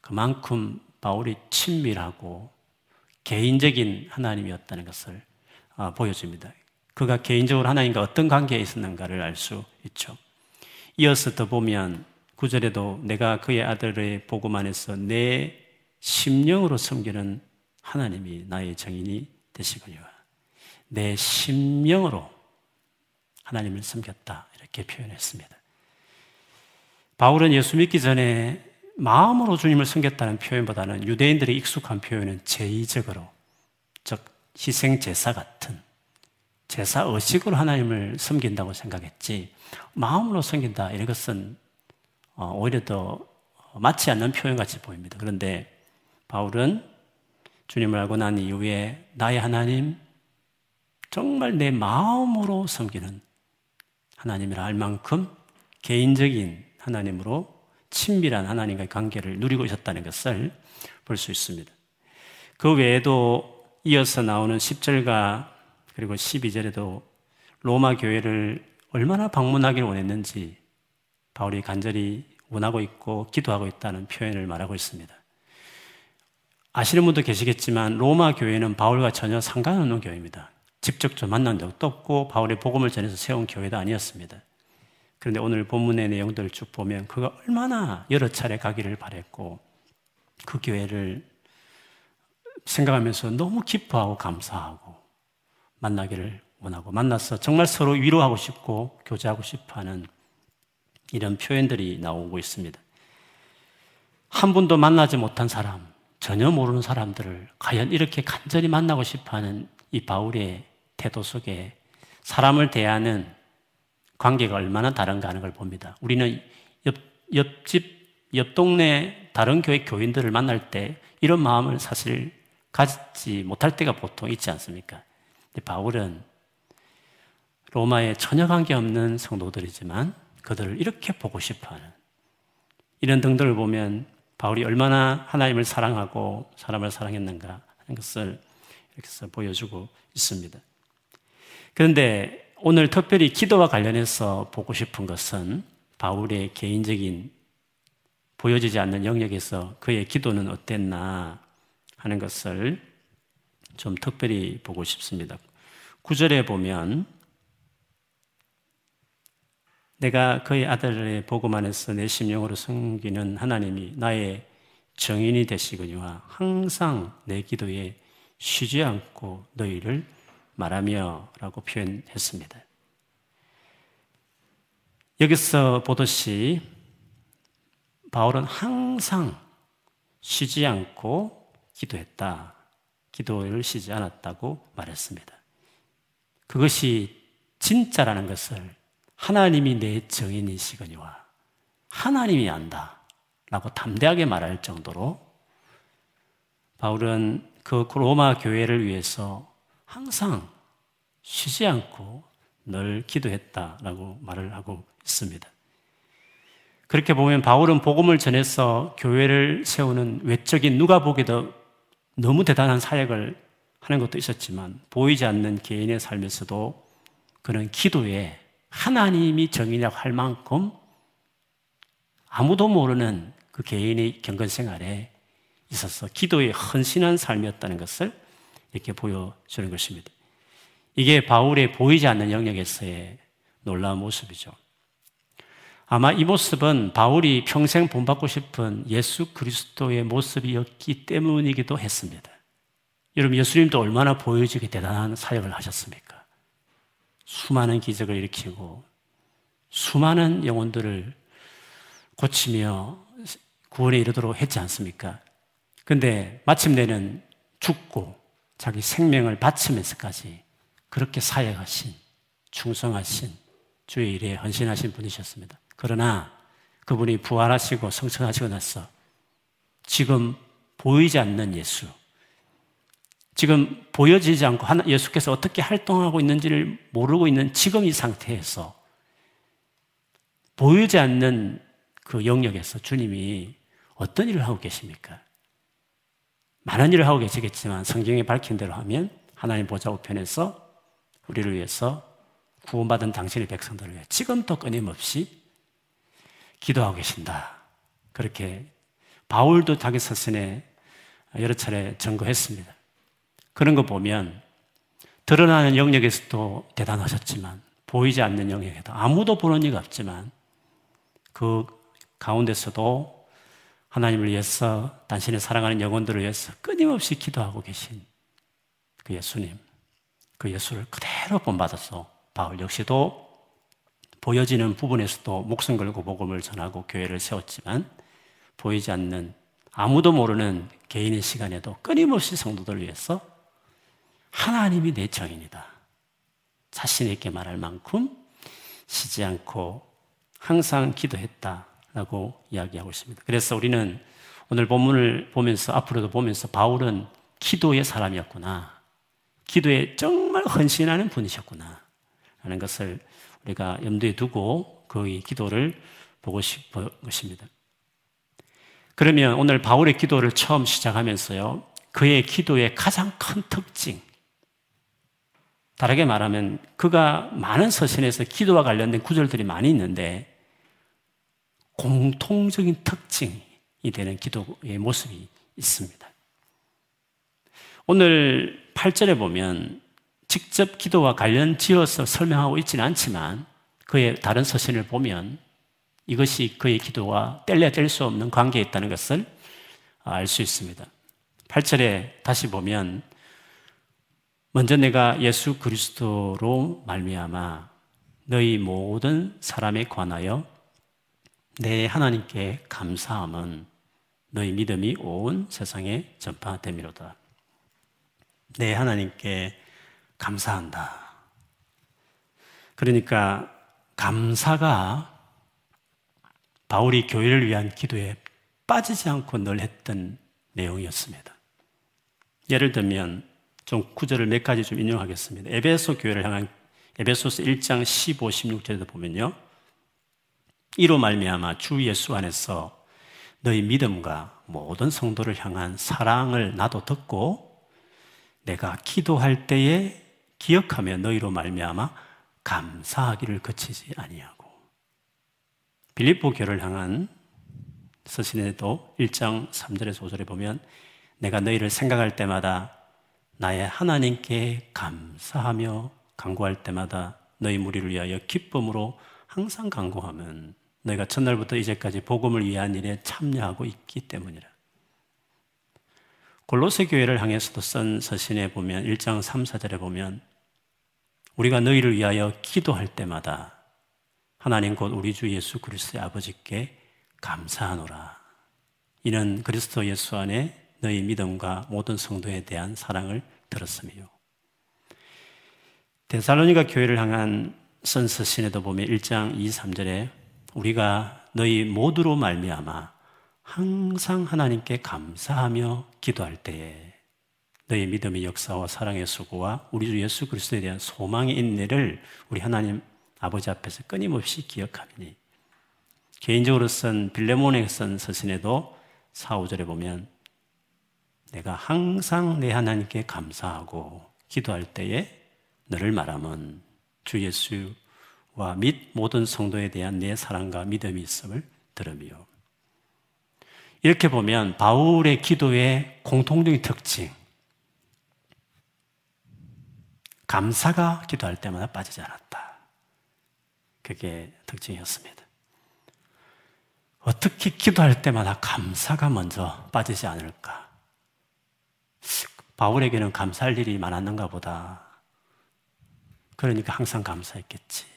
그만큼 0.00 0.80
바울이 1.00 1.36
친밀하고 1.50 2.50
개인적인 3.24 4.08
하나님이었다는 4.10 4.84
것을 4.84 5.22
아, 5.76 5.94
보여줍니다. 5.94 6.52
그가 6.92 7.22
개인적으로 7.22 7.68
하나님과 7.68 8.00
어떤 8.00 8.28
관계에 8.28 8.58
있었는가를 8.60 9.20
알 9.20 9.34
수 9.34 9.64
있죠. 9.86 10.16
이어서 10.96 11.34
더 11.34 11.46
보면 11.46 12.04
구절에도 12.36 13.00
내가 13.02 13.40
그의 13.40 13.62
아들의 13.62 14.26
복음 14.26 14.54
안에서 14.54 14.94
내 14.96 15.58
심령으로 16.00 16.76
섬기는 16.76 17.40
하나님이 17.82 18.44
나의 18.46 18.76
정인이 18.76 19.26
되시거니와 19.52 20.02
내 20.88 21.16
심령으로 21.16 22.30
하나님을 23.44 23.82
섬겼다 23.82 24.46
이렇게 24.58 24.84
표현했습니다. 24.84 25.56
바울은 27.16 27.52
예수 27.52 27.76
믿기 27.76 28.00
전에 28.00 28.62
마음으로 28.96 29.56
주님을 29.56 29.86
섬겼다는 29.86 30.38
표현보다는 30.38 31.06
유대인들의 31.06 31.56
익숙한 31.56 32.00
표현은 32.00 32.40
제의적으로 32.44 33.28
즉 34.02 34.24
희생 34.58 35.00
제사 35.00 35.32
같은 35.32 35.80
제사 36.68 37.02
의식으로 37.02 37.56
하나님을 37.56 38.18
섬긴다고 38.18 38.72
생각했지 38.72 39.52
마음으로 39.92 40.42
섬긴다 40.42 40.90
이런 40.92 41.06
것은 41.06 41.56
어, 42.36 42.52
오히려 42.56 42.84
더 42.84 43.26
맞지 43.74 44.10
않는 44.12 44.32
표현 44.32 44.56
같이 44.56 44.80
보입니다. 44.80 45.16
그런데 45.18 45.70
바울은 46.28 46.84
주님을 47.68 47.98
알고 48.00 48.16
난 48.16 48.38
이후에 48.38 49.08
나의 49.14 49.40
하나님 49.40 49.98
정말 51.10 51.58
내 51.58 51.70
마음으로 51.70 52.66
섬기는 52.66 53.20
하나님이라 54.24 54.64
할 54.64 54.74
만큼 54.74 55.28
개인적인 55.82 56.64
하나님으로 56.78 57.52
친밀한 57.90 58.46
하나님과의 58.46 58.88
관계를 58.88 59.38
누리고 59.38 59.64
있었다는 59.66 60.02
것을 60.02 60.50
볼 61.04 61.16
수 61.16 61.30
있습니다. 61.30 61.70
그 62.56 62.74
외에도 62.74 63.64
이어서 63.84 64.22
나오는 64.22 64.56
10절과 64.56 65.48
그리고 65.94 66.14
12절에도 66.14 67.02
로마 67.60 67.96
교회를 67.96 68.64
얼마나 68.92 69.28
방문하기를 69.28 69.86
원했는지 69.86 70.56
바울이 71.34 71.60
간절히 71.60 72.24
원하고 72.48 72.80
있고 72.80 73.26
기도하고 73.30 73.66
있다는 73.66 74.06
표현을 74.06 74.46
말하고 74.46 74.74
있습니다. 74.74 75.14
아시는 76.72 77.04
분도 77.04 77.22
계시겠지만 77.22 77.98
로마 77.98 78.34
교회는 78.34 78.74
바울과 78.74 79.10
전혀 79.10 79.40
상관없는 79.40 80.00
교회입니다. 80.00 80.50
직접적 80.84 81.30
만난 81.30 81.58
적도 81.58 81.86
없고 81.86 82.28
바울의 82.28 82.60
복음을 82.60 82.90
전해서 82.90 83.16
세운 83.16 83.46
교회도 83.46 83.74
아니었습니다. 83.74 84.42
그런데 85.18 85.40
오늘 85.40 85.66
본문의 85.66 86.10
내용들을 86.10 86.50
쭉 86.50 86.70
보면 86.72 87.08
그가 87.08 87.34
얼마나 87.40 88.04
여러 88.10 88.28
차례 88.28 88.58
가기를 88.58 88.96
바랬고 88.96 89.58
그 90.44 90.60
교회를 90.62 91.26
생각하면서 92.66 93.30
너무 93.30 93.62
기뻐하고 93.62 94.18
감사하고 94.18 94.94
만나기를 95.78 96.42
원하고 96.58 96.92
만나서 96.92 97.38
정말 97.38 97.66
서로 97.66 97.92
위로하고 97.92 98.36
싶고 98.36 99.00
교제하고 99.06 99.42
싶어 99.42 99.80
하는 99.80 100.06
이런 101.12 101.38
표현들이 101.38 101.98
나오고 101.98 102.38
있습니다. 102.38 102.78
한 104.28 104.52
분도 104.52 104.76
만나지 104.76 105.16
못한 105.16 105.48
사람, 105.48 105.86
전혀 106.20 106.50
모르는 106.50 106.82
사람들을 106.82 107.48
과연 107.58 107.90
이렇게 107.90 108.20
간절히 108.20 108.68
만나고 108.68 109.02
싶어 109.02 109.38
하는 109.38 109.66
이 109.90 110.04
바울의 110.04 110.73
태도 110.96 111.22
속에 111.22 111.76
사람을 112.22 112.70
대하는 112.70 113.26
관계가 114.18 114.56
얼마나 114.56 114.94
다른가 114.94 115.28
하는 115.28 115.40
걸 115.40 115.52
봅니다. 115.52 115.96
우리는 116.00 116.40
옆, 116.86 116.94
옆집, 117.34 118.08
옆 118.34 118.54
동네 118.54 119.30
다른 119.32 119.62
교회 119.62 119.84
교인들을 119.84 120.30
만날 120.30 120.70
때 120.70 121.00
이런 121.20 121.40
마음을 121.40 121.78
사실 121.78 122.32
가지지 122.72 123.42
못할 123.44 123.76
때가 123.76 123.92
보통 123.92 124.30
있지 124.30 124.50
않습니까? 124.50 125.02
바울은 125.64 126.22
로마에 127.72 128.14
전혀 128.14 128.46
관계없는 128.46 129.18
성도들이지만 129.18 130.14
그들을 130.42 130.80
이렇게 130.80 131.12
보고 131.12 131.40
싶어 131.40 131.74
하는 131.74 131.90
이런 133.00 133.20
등들을 133.20 133.54
보면 133.54 134.06
바울이 134.38 134.64
얼마나 134.64 135.24
하나님을 135.28 135.64
사랑하고 135.64 136.50
사람을 136.56 136.90
사랑했는가 136.90 137.48
하는 137.48 137.94
것을 137.94 138.40
이렇게 138.96 139.26
보여주고 139.30 139.88
있습니다. 140.14 140.58
그런데 141.74 142.52
오늘 142.56 142.88
특별히 142.88 143.30
기도와 143.30 143.68
관련해서 143.68 144.50
보고 144.52 144.72
싶은 144.72 145.06
것은 145.06 145.64
바울의 145.98 146.54
개인적인 146.54 147.32
보여지지 148.38 148.78
않는 148.78 149.04
영역에서 149.04 149.76
그의 149.80 150.06
기도는 150.06 150.48
어땠나 150.48 151.40
하는 151.96 152.18
것을 152.18 152.80
좀 153.76 153.94
특별히 153.96 154.60
보고 154.62 154.84
싶습니다. 154.84 155.36
구절에 156.02 156.44
보면 156.44 157.06
내가 159.96 160.42
그의 160.42 160.66
아들의 160.66 161.26
복음 161.26 161.54
안에서 161.54 161.94
내 161.94 162.06
심령으로 162.06 162.54
섬기는 162.54 163.36
하나님이 163.36 163.94
나의 163.96 164.46
정인이 164.96 165.46
되시거니와 165.46 166.22
항상 166.26 167.18
내 167.24 167.42
기도에 167.42 167.96
쉬지 168.38 168.82
않고 168.82 169.46
너희를 169.54 170.04
말하며 170.54 171.32
라고 171.40 171.60
표현했습니다. 171.60 172.60
여기서 175.20 175.82
보듯이 175.84 176.60
바울은 178.10 178.44
항상 178.44 179.40
쉬지 180.20 180.66
않고 180.66 181.52
기도했다. 181.74 182.54
기도를 183.12 183.62
쉬지 183.62 183.92
않았다고 183.92 184.66
말했습니다. 184.74 185.34
그것이 186.46 187.22
진짜라는 187.58 188.26
것을 188.26 188.74
하나님이 189.16 189.76
내 189.76 190.06
정인이시거니와 190.08 191.24
하나님이 191.88 192.50
안다. 192.50 193.00
라고 193.50 193.68
담대하게 193.68 194.26
말할 194.26 194.62
정도로 194.62 195.24
바울은 196.78 197.52
그 197.62 197.86
로마 197.94 198.38
교회를 198.38 198.84
위해서 198.84 199.53
항상 199.94 200.48
쉬지 201.22 201.68
않고 201.68 202.24
늘 202.64 203.04
기도했다라고 203.06 204.18
말을 204.22 204.52
하고 204.52 204.84
있습니다. 205.04 205.48
그렇게 206.88 207.14
보면 207.14 207.42
바울은 207.42 207.80
복음을 207.80 208.18
전해서 208.18 208.96
교회를 208.98 209.64
세우는 209.64 210.22
외적인 210.24 210.78
누가 210.78 211.04
보기도 211.04 211.54
너무 212.16 212.44
대단한 212.44 212.80
사역을 212.80 213.40
하는 213.78 214.00
것도 214.00 214.18
있었지만 214.18 214.80
보이지 214.90 215.26
않는 215.26 215.60
개인의 215.62 216.00
삶에서도 216.00 216.88
그는 217.42 217.70
기도에 217.70 218.40
하나님이 218.70 219.52
정인이라고 219.52 219.94
할 219.94 220.12
만큼 220.12 220.72
아무도 222.28 222.66
모르는 222.66 223.32
그 223.52 223.62
개인의 223.62 224.22
경건 224.22 224.48
생활에 224.48 225.12
있어서 225.70 226.08
기도에 226.12 226.50
헌신한 226.50 227.16
삶이었다는 227.16 227.76
것을 227.76 228.23
이렇게 228.74 228.92
보여주는 228.92 229.70
것입니다. 229.70 230.10
이게 230.96 231.24
바울의 231.24 231.72
보이지 231.72 232.06
않는 232.06 232.30
영역에서의 232.30 233.18
놀라운 233.62 233.98
모습이죠. 233.98 234.52
아마 235.86 236.12
이 236.12 236.24
모습은 236.24 236.92
바울이 236.92 237.44
평생 237.44 237.88
본받고 237.88 238.26
싶은 238.26 238.84
예수 238.88 239.32
그리스도의 239.32 240.02
모습이었기 240.04 241.06
때문이기도 241.06 241.78
했습니다. 241.78 242.30
여러분, 243.16 243.38
예수님도 243.38 243.78
얼마나 243.78 244.18
보여지게 244.18 244.68
대단한 244.68 245.14
사역을 245.14 245.54
하셨습니까? 245.54 246.24
수많은 247.24 247.80
기적을 247.80 248.16
일으키고, 248.16 248.82
수많은 249.70 250.44
영혼들을 250.44 251.14
고치며 252.16 252.98
구원에 253.68 253.98
이르도록 253.98 254.40
했지 254.40 254.58
않습니까? 254.58 255.20
근데 255.84 256.42
마침내는 256.44 257.22
죽고 257.60 258.23
자기 258.64 258.80
생명을 258.80 259.38
바치면서까지 259.40 260.42
그렇게 260.88 261.20
사역하신, 261.20 261.92
충성하신, 262.50 263.30
주의 263.86 264.14
일에 264.14 264.36
헌신하신 264.36 264.92
분이셨습니다. 264.92 265.60
그러나 265.76 266.32
그분이 266.86 267.18
부활하시고 267.18 267.90
성천하시고 267.90 268.48
나서 268.48 268.88
지금 269.82 270.34
보이지 270.78 271.18
않는 271.18 271.54
예수, 271.56 271.86
지금 273.34 273.84
보여지지 273.92 274.46
않고 274.46 274.66
예수께서 274.88 275.30
어떻게 275.30 275.60
활동하고 275.60 276.18
있는지를 276.20 276.88
모르고 276.90 277.28
있는 277.28 277.52
지금 277.52 277.84
이 277.84 277.92
상태에서 277.92 278.74
보이지 280.56 280.98
않는 280.98 281.60
그 282.02 282.24
영역에서 282.24 282.78
주님이 282.78 283.56
어떤 283.96 284.30
일을 284.30 284.42
하고 284.42 284.58
계십니까? 284.58 285.20
많은 286.64 286.92
일을 286.92 287.06
하고 287.06 287.18
계시겠지만 287.18 287.84
성경에 287.84 288.22
밝힌 288.22 288.56
대로 288.56 288.74
하면 288.74 289.10
하나님 289.34 289.66
보좌 289.66 289.90
우편에서 289.90 290.62
우리를 291.28 291.52
위해서 291.52 292.02
구원받은 292.66 293.12
당신의 293.12 293.48
백성들을 293.48 293.92
위해 293.92 294.04
지금도 294.08 294.56
끊임없이 294.56 295.42
기도하고 296.60 296.96
계신다. 296.96 297.56
그렇게 298.12 298.66
바울도 299.28 299.78
자기 299.78 299.98
서신에 299.98 300.64
여러 301.38 301.52
차례 301.52 301.96
증거했습니다. 301.98 302.72
그런 303.52 303.74
거 303.74 303.84
보면 303.84 304.40
드러나는 305.26 305.76
영역에서도 305.76 306.68
대단하셨지만 306.74 307.62
보이지 307.86 308.22
않는 308.22 308.50
영역에도 308.50 308.92
아무도 308.92 309.36
보는 309.36 309.62
이가 309.62 309.78
없지만 309.78 310.30
그 311.32 311.66
가운데서도 312.18 313.13
하나님을 313.94 314.26
위해서 314.26 314.92
당신의 315.06 315.38
사랑하는 315.38 315.80
영혼들을 315.80 316.20
위해서 316.20 316.52
끊임없이 316.60 317.14
기도하고 317.14 317.62
계신 317.62 318.04
그 319.04 319.14
예수님, 319.14 319.56
그 320.36 320.50
예수를 320.50 320.84
그대로 320.90 321.38
본받아서 321.38 322.10
바울 322.34 322.58
역시도 322.58 323.24
보여지는 324.20 324.74
부분에서도 324.74 325.42
목숨 325.42 325.76
걸고 325.76 326.02
복음을 326.02 326.42
전하고 326.42 326.86
교회를 326.88 327.20
세웠지만 327.20 327.88
보이지 328.56 328.90
않는 328.90 329.32
아무도 329.70 330.10
모르는 330.10 330.68
개인의 330.88 331.22
시간에도 331.22 331.76
끊임없이 331.80 332.34
성도들을 332.34 332.80
위해서 332.80 333.20
하나님이 334.32 334.92
내 334.92 335.06
정인이다. 335.06 335.64
자신 336.72 337.06
있게 337.12 337.30
말할 337.30 337.58
만큼 337.58 338.10
쉬지 338.88 339.22
않고 339.22 339.88
항상 340.40 340.94
기도했다 340.96 341.73
라고 341.94 342.34
이야기하고 342.50 342.90
있습니다. 342.90 343.22
그래서 343.24 343.56
우리는 343.56 343.98
오늘 344.50 344.66
본문을 344.66 345.30
보면서 345.30 345.72
앞으로도 345.72 346.10
보면서 346.10 346.48
바울은 346.48 347.06
기도의 347.38 347.84
사람이었구나. 347.84 348.74
기도에 349.46 349.96
정말 349.96 350.44
헌신하는 350.44 351.08
분이셨구나. 351.08 351.80
라는 352.42 352.58
것을 352.58 352.98
우리가 353.44 353.78
염두에 353.82 354.16
두고 354.16 354.84
그의 354.88 355.20
기도를 355.20 355.80
보고 356.20 356.40
싶은 356.40 356.88
것입니다. 357.02 357.46
그러면 358.96 359.34
오늘 359.34 359.62
바울의 359.62 359.96
기도를 359.96 360.32
처음 360.32 360.64
시작하면서요, 360.64 361.64
그의 361.92 362.22
기도의 362.22 362.74
가장 362.74 363.12
큰 363.18 363.42
특징, 363.48 364.00
다르게 365.78 366.04
말하면 366.04 366.58
그가 366.76 367.30
많은 367.32 367.70
서신에서 367.70 368.24
기도와 368.24 368.62
관련된 368.62 369.02
구절들이 369.02 369.44
많이 369.44 369.68
있는데 369.70 370.33
공통적인 371.76 372.76
특징이 372.84 373.90
되는 373.92 374.16
기도의 374.16 374.78
모습이 374.78 375.28
있습니다. 375.56 376.08
오늘 377.86 378.70
8절에 378.74 379.18
보면 379.18 379.80
직접 380.28 380.78
기도와 380.78 381.14
관련 381.14 381.58
지어서 381.58 382.06
설명하고 382.06 382.58
있지는 382.58 382.84
않지만 382.84 383.46
그의 383.86 384.16
다른 384.16 384.42
서신을 384.42 384.86
보면 384.86 385.38
이것이 386.06 386.56
그의 386.58 386.78
기도와 386.78 387.44
뗄래야 387.46 387.70
뗄 387.72 387.88
수 387.88 388.04
없는 388.04 388.30
관계에 388.30 388.62
있다는 388.62 388.88
것을 388.88 389.26
알 390.04 390.26
수 390.26 390.42
있습니다. 390.42 390.84
8절에 391.48 392.22
다시 392.22 392.50
보면 392.50 393.02
먼저 394.52 394.76
내가 394.76 395.20
예수 395.20 395.58
그리스도로 395.58 396.84
말미암아 396.86 397.68
너희 398.26 398.58
모든 398.58 399.36
사람에 399.40 399.84
관하여 399.84 400.46
내 401.60 401.86
하나님께 401.86 402.64
감사함은 402.68 403.66
너희 404.30 404.52
믿음이 404.52 404.96
온 404.98 405.46
세상에 405.48 406.14
전파됨이로다. 406.18 407.14
내 408.58 408.74
하나님께 408.74 409.56
감사한다. 410.18 411.04
그러니까 412.74 413.50
감사가 413.96 415.14
바울이 416.66 417.06
교회를 417.06 417.46
위한 417.46 417.68
기도에 417.68 418.16
빠지지 418.66 419.08
않고 419.08 419.38
늘 419.38 419.60
했던 419.60 420.18
내용이었습니다. 420.52 421.32
예를 422.50 422.72
들면 422.72 423.28
좀 423.64 423.94
구절을 423.94 424.26
몇 424.26 424.42
가지 424.42 424.64
좀 424.64 424.80
인용하겠습니다. 424.80 425.50
에베소 425.50 425.98
교회를 425.98 426.24
향한 426.24 426.48
에베소서 426.98 427.44
1장 427.44 427.84
15, 427.84 428.28
16절에도 428.28 428.86
보면요. 428.88 429.43
이로 430.76 430.98
말미암아 430.98 431.58
주 431.58 431.82
예수 431.84 432.16
안에서 432.16 432.84
너희 433.40 433.62
믿음과 433.62 434.42
모든 434.46 434.90
성도를 434.90 435.38
향한 435.44 435.76
사랑을 435.76 436.56
나도 436.56 436.84
듣고 436.84 437.68
내가 438.42 438.76
기도할 438.84 439.46
때에 439.46 440.02
기억하며 440.38 440.98
너희로 440.98 441.30
말미암아 441.30 441.94
감사하기를 442.42 443.38
거치지 443.38 443.92
아니하고. 443.96 444.50
빌립보 445.94 446.32
교를 446.32 446.62
향한 446.62 447.08
서신에도 448.04 448.96
1장 448.98 449.50
3절에서 449.50 450.10
5절에 450.10 450.26
보면 450.26 450.58
내가 451.18 451.40
너희를 451.40 451.70
생각할 451.70 452.16
때마다 452.16 452.76
나의 453.36 453.66
하나님께 453.66 454.70
감사하며 454.74 455.90
간구할 456.16 456.62
때마다 456.62 457.18
너희 457.38 457.58
무리를 457.58 457.88
위하여 457.88 458.18
기쁨으로 458.26 458.98
항상 459.26 459.70
간구하면 459.70 460.54
너희가 460.84 461.06
첫날부터 461.06 461.56
이제까지 461.56 462.02
복음을 462.02 462.44
위한 462.44 462.74
일에 462.74 463.00
참여하고 463.02 463.64
있기 463.64 464.02
때문이라. 464.02 464.46
골로새 466.46 466.86
교회를 466.86 467.20
향해서도 467.20 467.60
쓴 467.60 468.00
서신에 468.00 468.52
보면 468.52 468.84
1장 468.84 469.22
3, 469.22 469.44
4절에 469.44 469.78
보면 469.78 470.20
우리가 471.36 471.60
너희를 471.60 471.96
위하여 471.96 472.32
기도할 472.42 472.86
때마다 472.86 473.54
하나님 474.38 474.74
곧 474.74 474.92
우리 474.92 475.14
주 475.14 475.30
예수 475.30 475.58
그리스도의 475.58 476.04
아버지께 476.04 476.76
감사하노라. 477.22 478.22
이는 479.04 479.42
그리스도 479.42 479.86
예수 479.86 480.16
안에 480.16 480.54
너희 480.80 481.02
믿음과 481.02 481.68
모든 481.70 481.96
성도에 481.96 482.44
대한 482.44 482.74
사랑을 482.74 483.22
들었으며 483.48 483.92
데살로니가 486.08 486.66
교회를 486.66 486.98
향한 486.98 487.54
선서신에도 487.84 488.62
보면 488.62 488.86
1장 488.86 489.38
2, 489.38 489.48
3절에 489.48 490.23
우리가 490.54 491.26
너희 491.32 491.64
모두로 491.64 492.16
말미암아 492.16 492.92
항상 493.42 494.24
하나님께 494.24 494.78
감사하며 494.78 495.86
기도할 496.00 496.36
때에 496.36 496.94
너희 497.66 497.86
믿음의 497.86 498.24
역사와 498.24 498.66
사랑의 498.66 499.06
수고와 499.06 499.68
우리 499.72 499.86
주 499.86 500.00
예수 500.00 500.28
그리스도에 500.28 500.60
대한 500.60 500.78
소망의 500.78 501.36
인내를 501.36 502.00
우리 502.28 502.40
하나님 502.40 502.82
아버지 503.18 503.50
앞에서 503.50 503.82
끊임없이 503.86 504.46
기억하니 504.46 505.16
개인적으로 506.20 506.68
쓴 506.68 507.10
빌레몬에 507.12 507.66
쓴 507.68 507.98
서신에도 507.98 508.76
4, 509.12 509.38
5절에 509.38 509.66
보면 509.66 510.08
내가 511.32 511.54
항상 511.54 512.40
내 512.40 512.52
하나님께 512.52 513.06
감사하고 513.06 514.04
기도할 514.28 514.64
때에 514.64 515.08
너를 515.66 515.92
말하면 515.92 516.62
주 517.04 517.22
예수 517.22 517.72
및 518.56 518.90
모든 518.92 519.24
성도에 519.26 519.70
대한 519.70 519.98
내 519.98 520.16
사랑과 520.16 520.64
믿음이 520.64 521.00
있음을 521.00 521.42
들으며 521.74 522.26
이렇게 523.82 524.08
보면 524.08 524.56
바울의 524.56 525.22
기도의 525.22 526.00
공통적인 526.02 526.62
특징 526.62 527.12
감사가 530.26 531.02
기도할 531.02 531.36
때마다 531.36 531.66
빠지지 531.66 532.00
않았다. 532.00 532.58
그게 533.82 534.32
특징이었습니다. 534.46 535.22
어떻게 537.00 537.50
기도할 537.50 538.02
때마다 538.02 538.40
감사가 538.40 539.10
먼저 539.10 539.68
빠지지 539.70 540.06
않을까? 540.06 540.70
바울에게는 542.56 543.12
감사할 543.12 543.58
일이 543.58 543.78
많았는가 543.78 544.28
보다. 544.28 544.82
그러니까 546.36 546.72
항상 546.72 547.02
감사했겠지. 547.02 547.93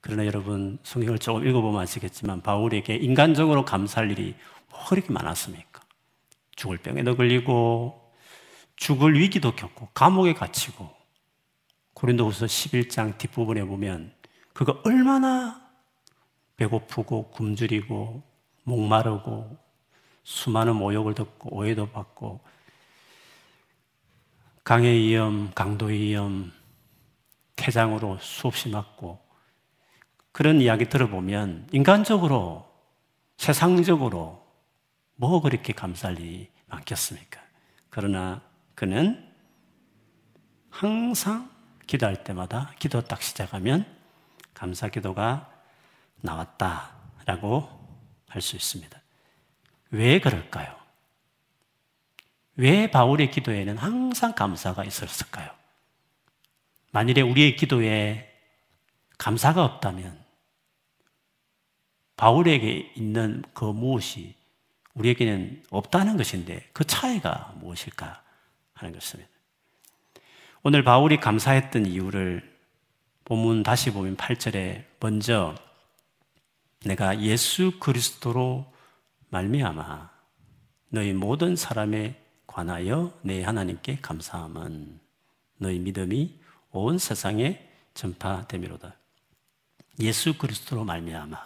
그러나 0.00 0.26
여러분, 0.26 0.78
성경을 0.82 1.18
조금 1.18 1.46
읽어보면 1.46 1.80
아시겠지만, 1.82 2.42
바울에게 2.42 2.96
인간적으로 2.96 3.64
감사할 3.64 4.10
일이 4.10 4.34
뭐 4.70 4.84
그렇게 4.86 5.12
많았습니까? 5.12 5.82
죽을 6.56 6.78
병에도 6.78 7.16
걸리고, 7.16 8.12
죽을 8.76 9.18
위기도 9.18 9.54
겪고, 9.54 9.88
감옥에 9.94 10.34
갇히고, 10.34 10.88
고린도후서 11.94 12.46
11장 12.46 13.18
뒷부분에 13.18 13.64
보면, 13.64 14.12
그가 14.58 14.80
얼마나 14.84 15.68
배고프고 16.56 17.30
굶주리고 17.30 18.22
목마르고 18.64 19.56
수많은 20.24 20.74
모욕을 20.74 21.14
듣고 21.14 21.56
오해도 21.56 21.88
받고 21.90 22.40
강의 24.64 24.98
위험, 24.98 25.50
강도 25.54 25.86
위험, 25.86 26.52
태장으로 27.54 28.18
수없이 28.20 28.68
맞고 28.68 29.18
그런 30.32 30.60
이야기 30.60 30.88
들어보면 30.88 31.68
인간적으로 31.72 32.68
세상적으로 33.36 34.46
뭐 35.16 35.40
그렇게 35.40 35.72
감사할 35.72 36.18
일이 36.18 36.50
많겠습니까? 36.66 37.40
그러나 37.90 38.42
그는 38.74 39.26
항상 40.70 41.50
기도할 41.86 42.22
때마다 42.22 42.72
기도 42.78 43.00
딱 43.00 43.22
시작하면 43.22 43.86
감사 44.54 44.88
기도가 44.88 45.50
나왔다라고 46.20 47.78
할 48.28 48.42
수 48.42 48.56
있습니다. 48.56 49.00
왜 49.90 50.20
그럴까요? 50.20 50.76
왜 52.56 52.90
바울의 52.90 53.30
기도에는 53.30 53.78
항상 53.78 54.34
감사가 54.34 54.84
있었을까요? 54.84 55.50
만일에 56.90 57.22
우리의 57.22 57.56
기도에 57.56 58.27
감사가 59.18 59.64
없다면 59.64 60.18
바울에게 62.16 62.92
있는 62.96 63.42
그 63.52 63.64
무엇이 63.64 64.34
우리에게는 64.94 65.64
없다는 65.70 66.16
것인데 66.16 66.68
그 66.72 66.84
차이가 66.84 67.54
무엇일까 67.60 68.22
하는 68.74 68.92
것입니다. 68.92 69.30
오늘 70.62 70.82
바울이 70.82 71.18
감사했던 71.18 71.86
이유를 71.86 72.58
본문 73.24 73.62
다시 73.62 73.92
보면 73.92 74.16
8절에 74.16 74.84
먼저 74.98 75.54
내가 76.84 77.20
예수 77.20 77.78
그리스도로 77.78 78.72
말미암아 79.28 80.10
너희 80.88 81.12
모든 81.12 81.54
사람에 81.54 82.20
관하여 82.46 83.12
내 83.22 83.44
하나님께 83.44 83.98
감사함은 84.00 84.98
너희 85.58 85.78
믿음이 85.78 86.40
온 86.70 86.98
세상에 86.98 87.68
전파되미로다. 87.94 88.97
예수 90.00 90.38
그리스도로 90.38 90.84
말미암아 90.84 91.38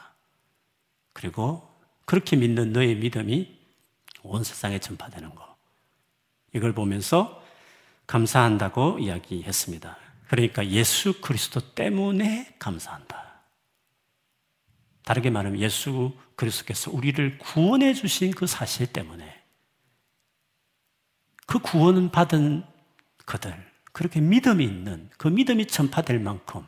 그리고 1.12 1.68
그렇게 2.04 2.36
믿는 2.36 2.72
너의 2.72 2.96
믿음이 2.96 3.58
온 4.22 4.44
세상에 4.44 4.78
전파되는 4.78 5.34
거. 5.34 5.56
이걸 6.54 6.72
보면서 6.72 7.42
감사한다고 8.06 8.98
이야기했습니다. 8.98 9.96
그러니까 10.28 10.66
예수 10.68 11.20
그리스도 11.20 11.74
때문에 11.74 12.54
감사한다. 12.58 13.42
다르게 15.04 15.30
말하면 15.30 15.60
예수 15.60 16.16
그리스도께서 16.36 16.90
우리를 16.90 17.38
구원해 17.38 17.94
주신 17.94 18.30
그 18.32 18.46
사실 18.46 18.86
때문에 18.86 19.42
그 21.46 21.58
구원은 21.58 22.10
받은 22.10 22.64
그들, 23.26 23.72
그렇게 23.92 24.20
믿음이 24.20 24.64
있는 24.64 25.10
그 25.18 25.28
믿음이 25.28 25.66
전파될 25.66 26.18
만큼 26.18 26.66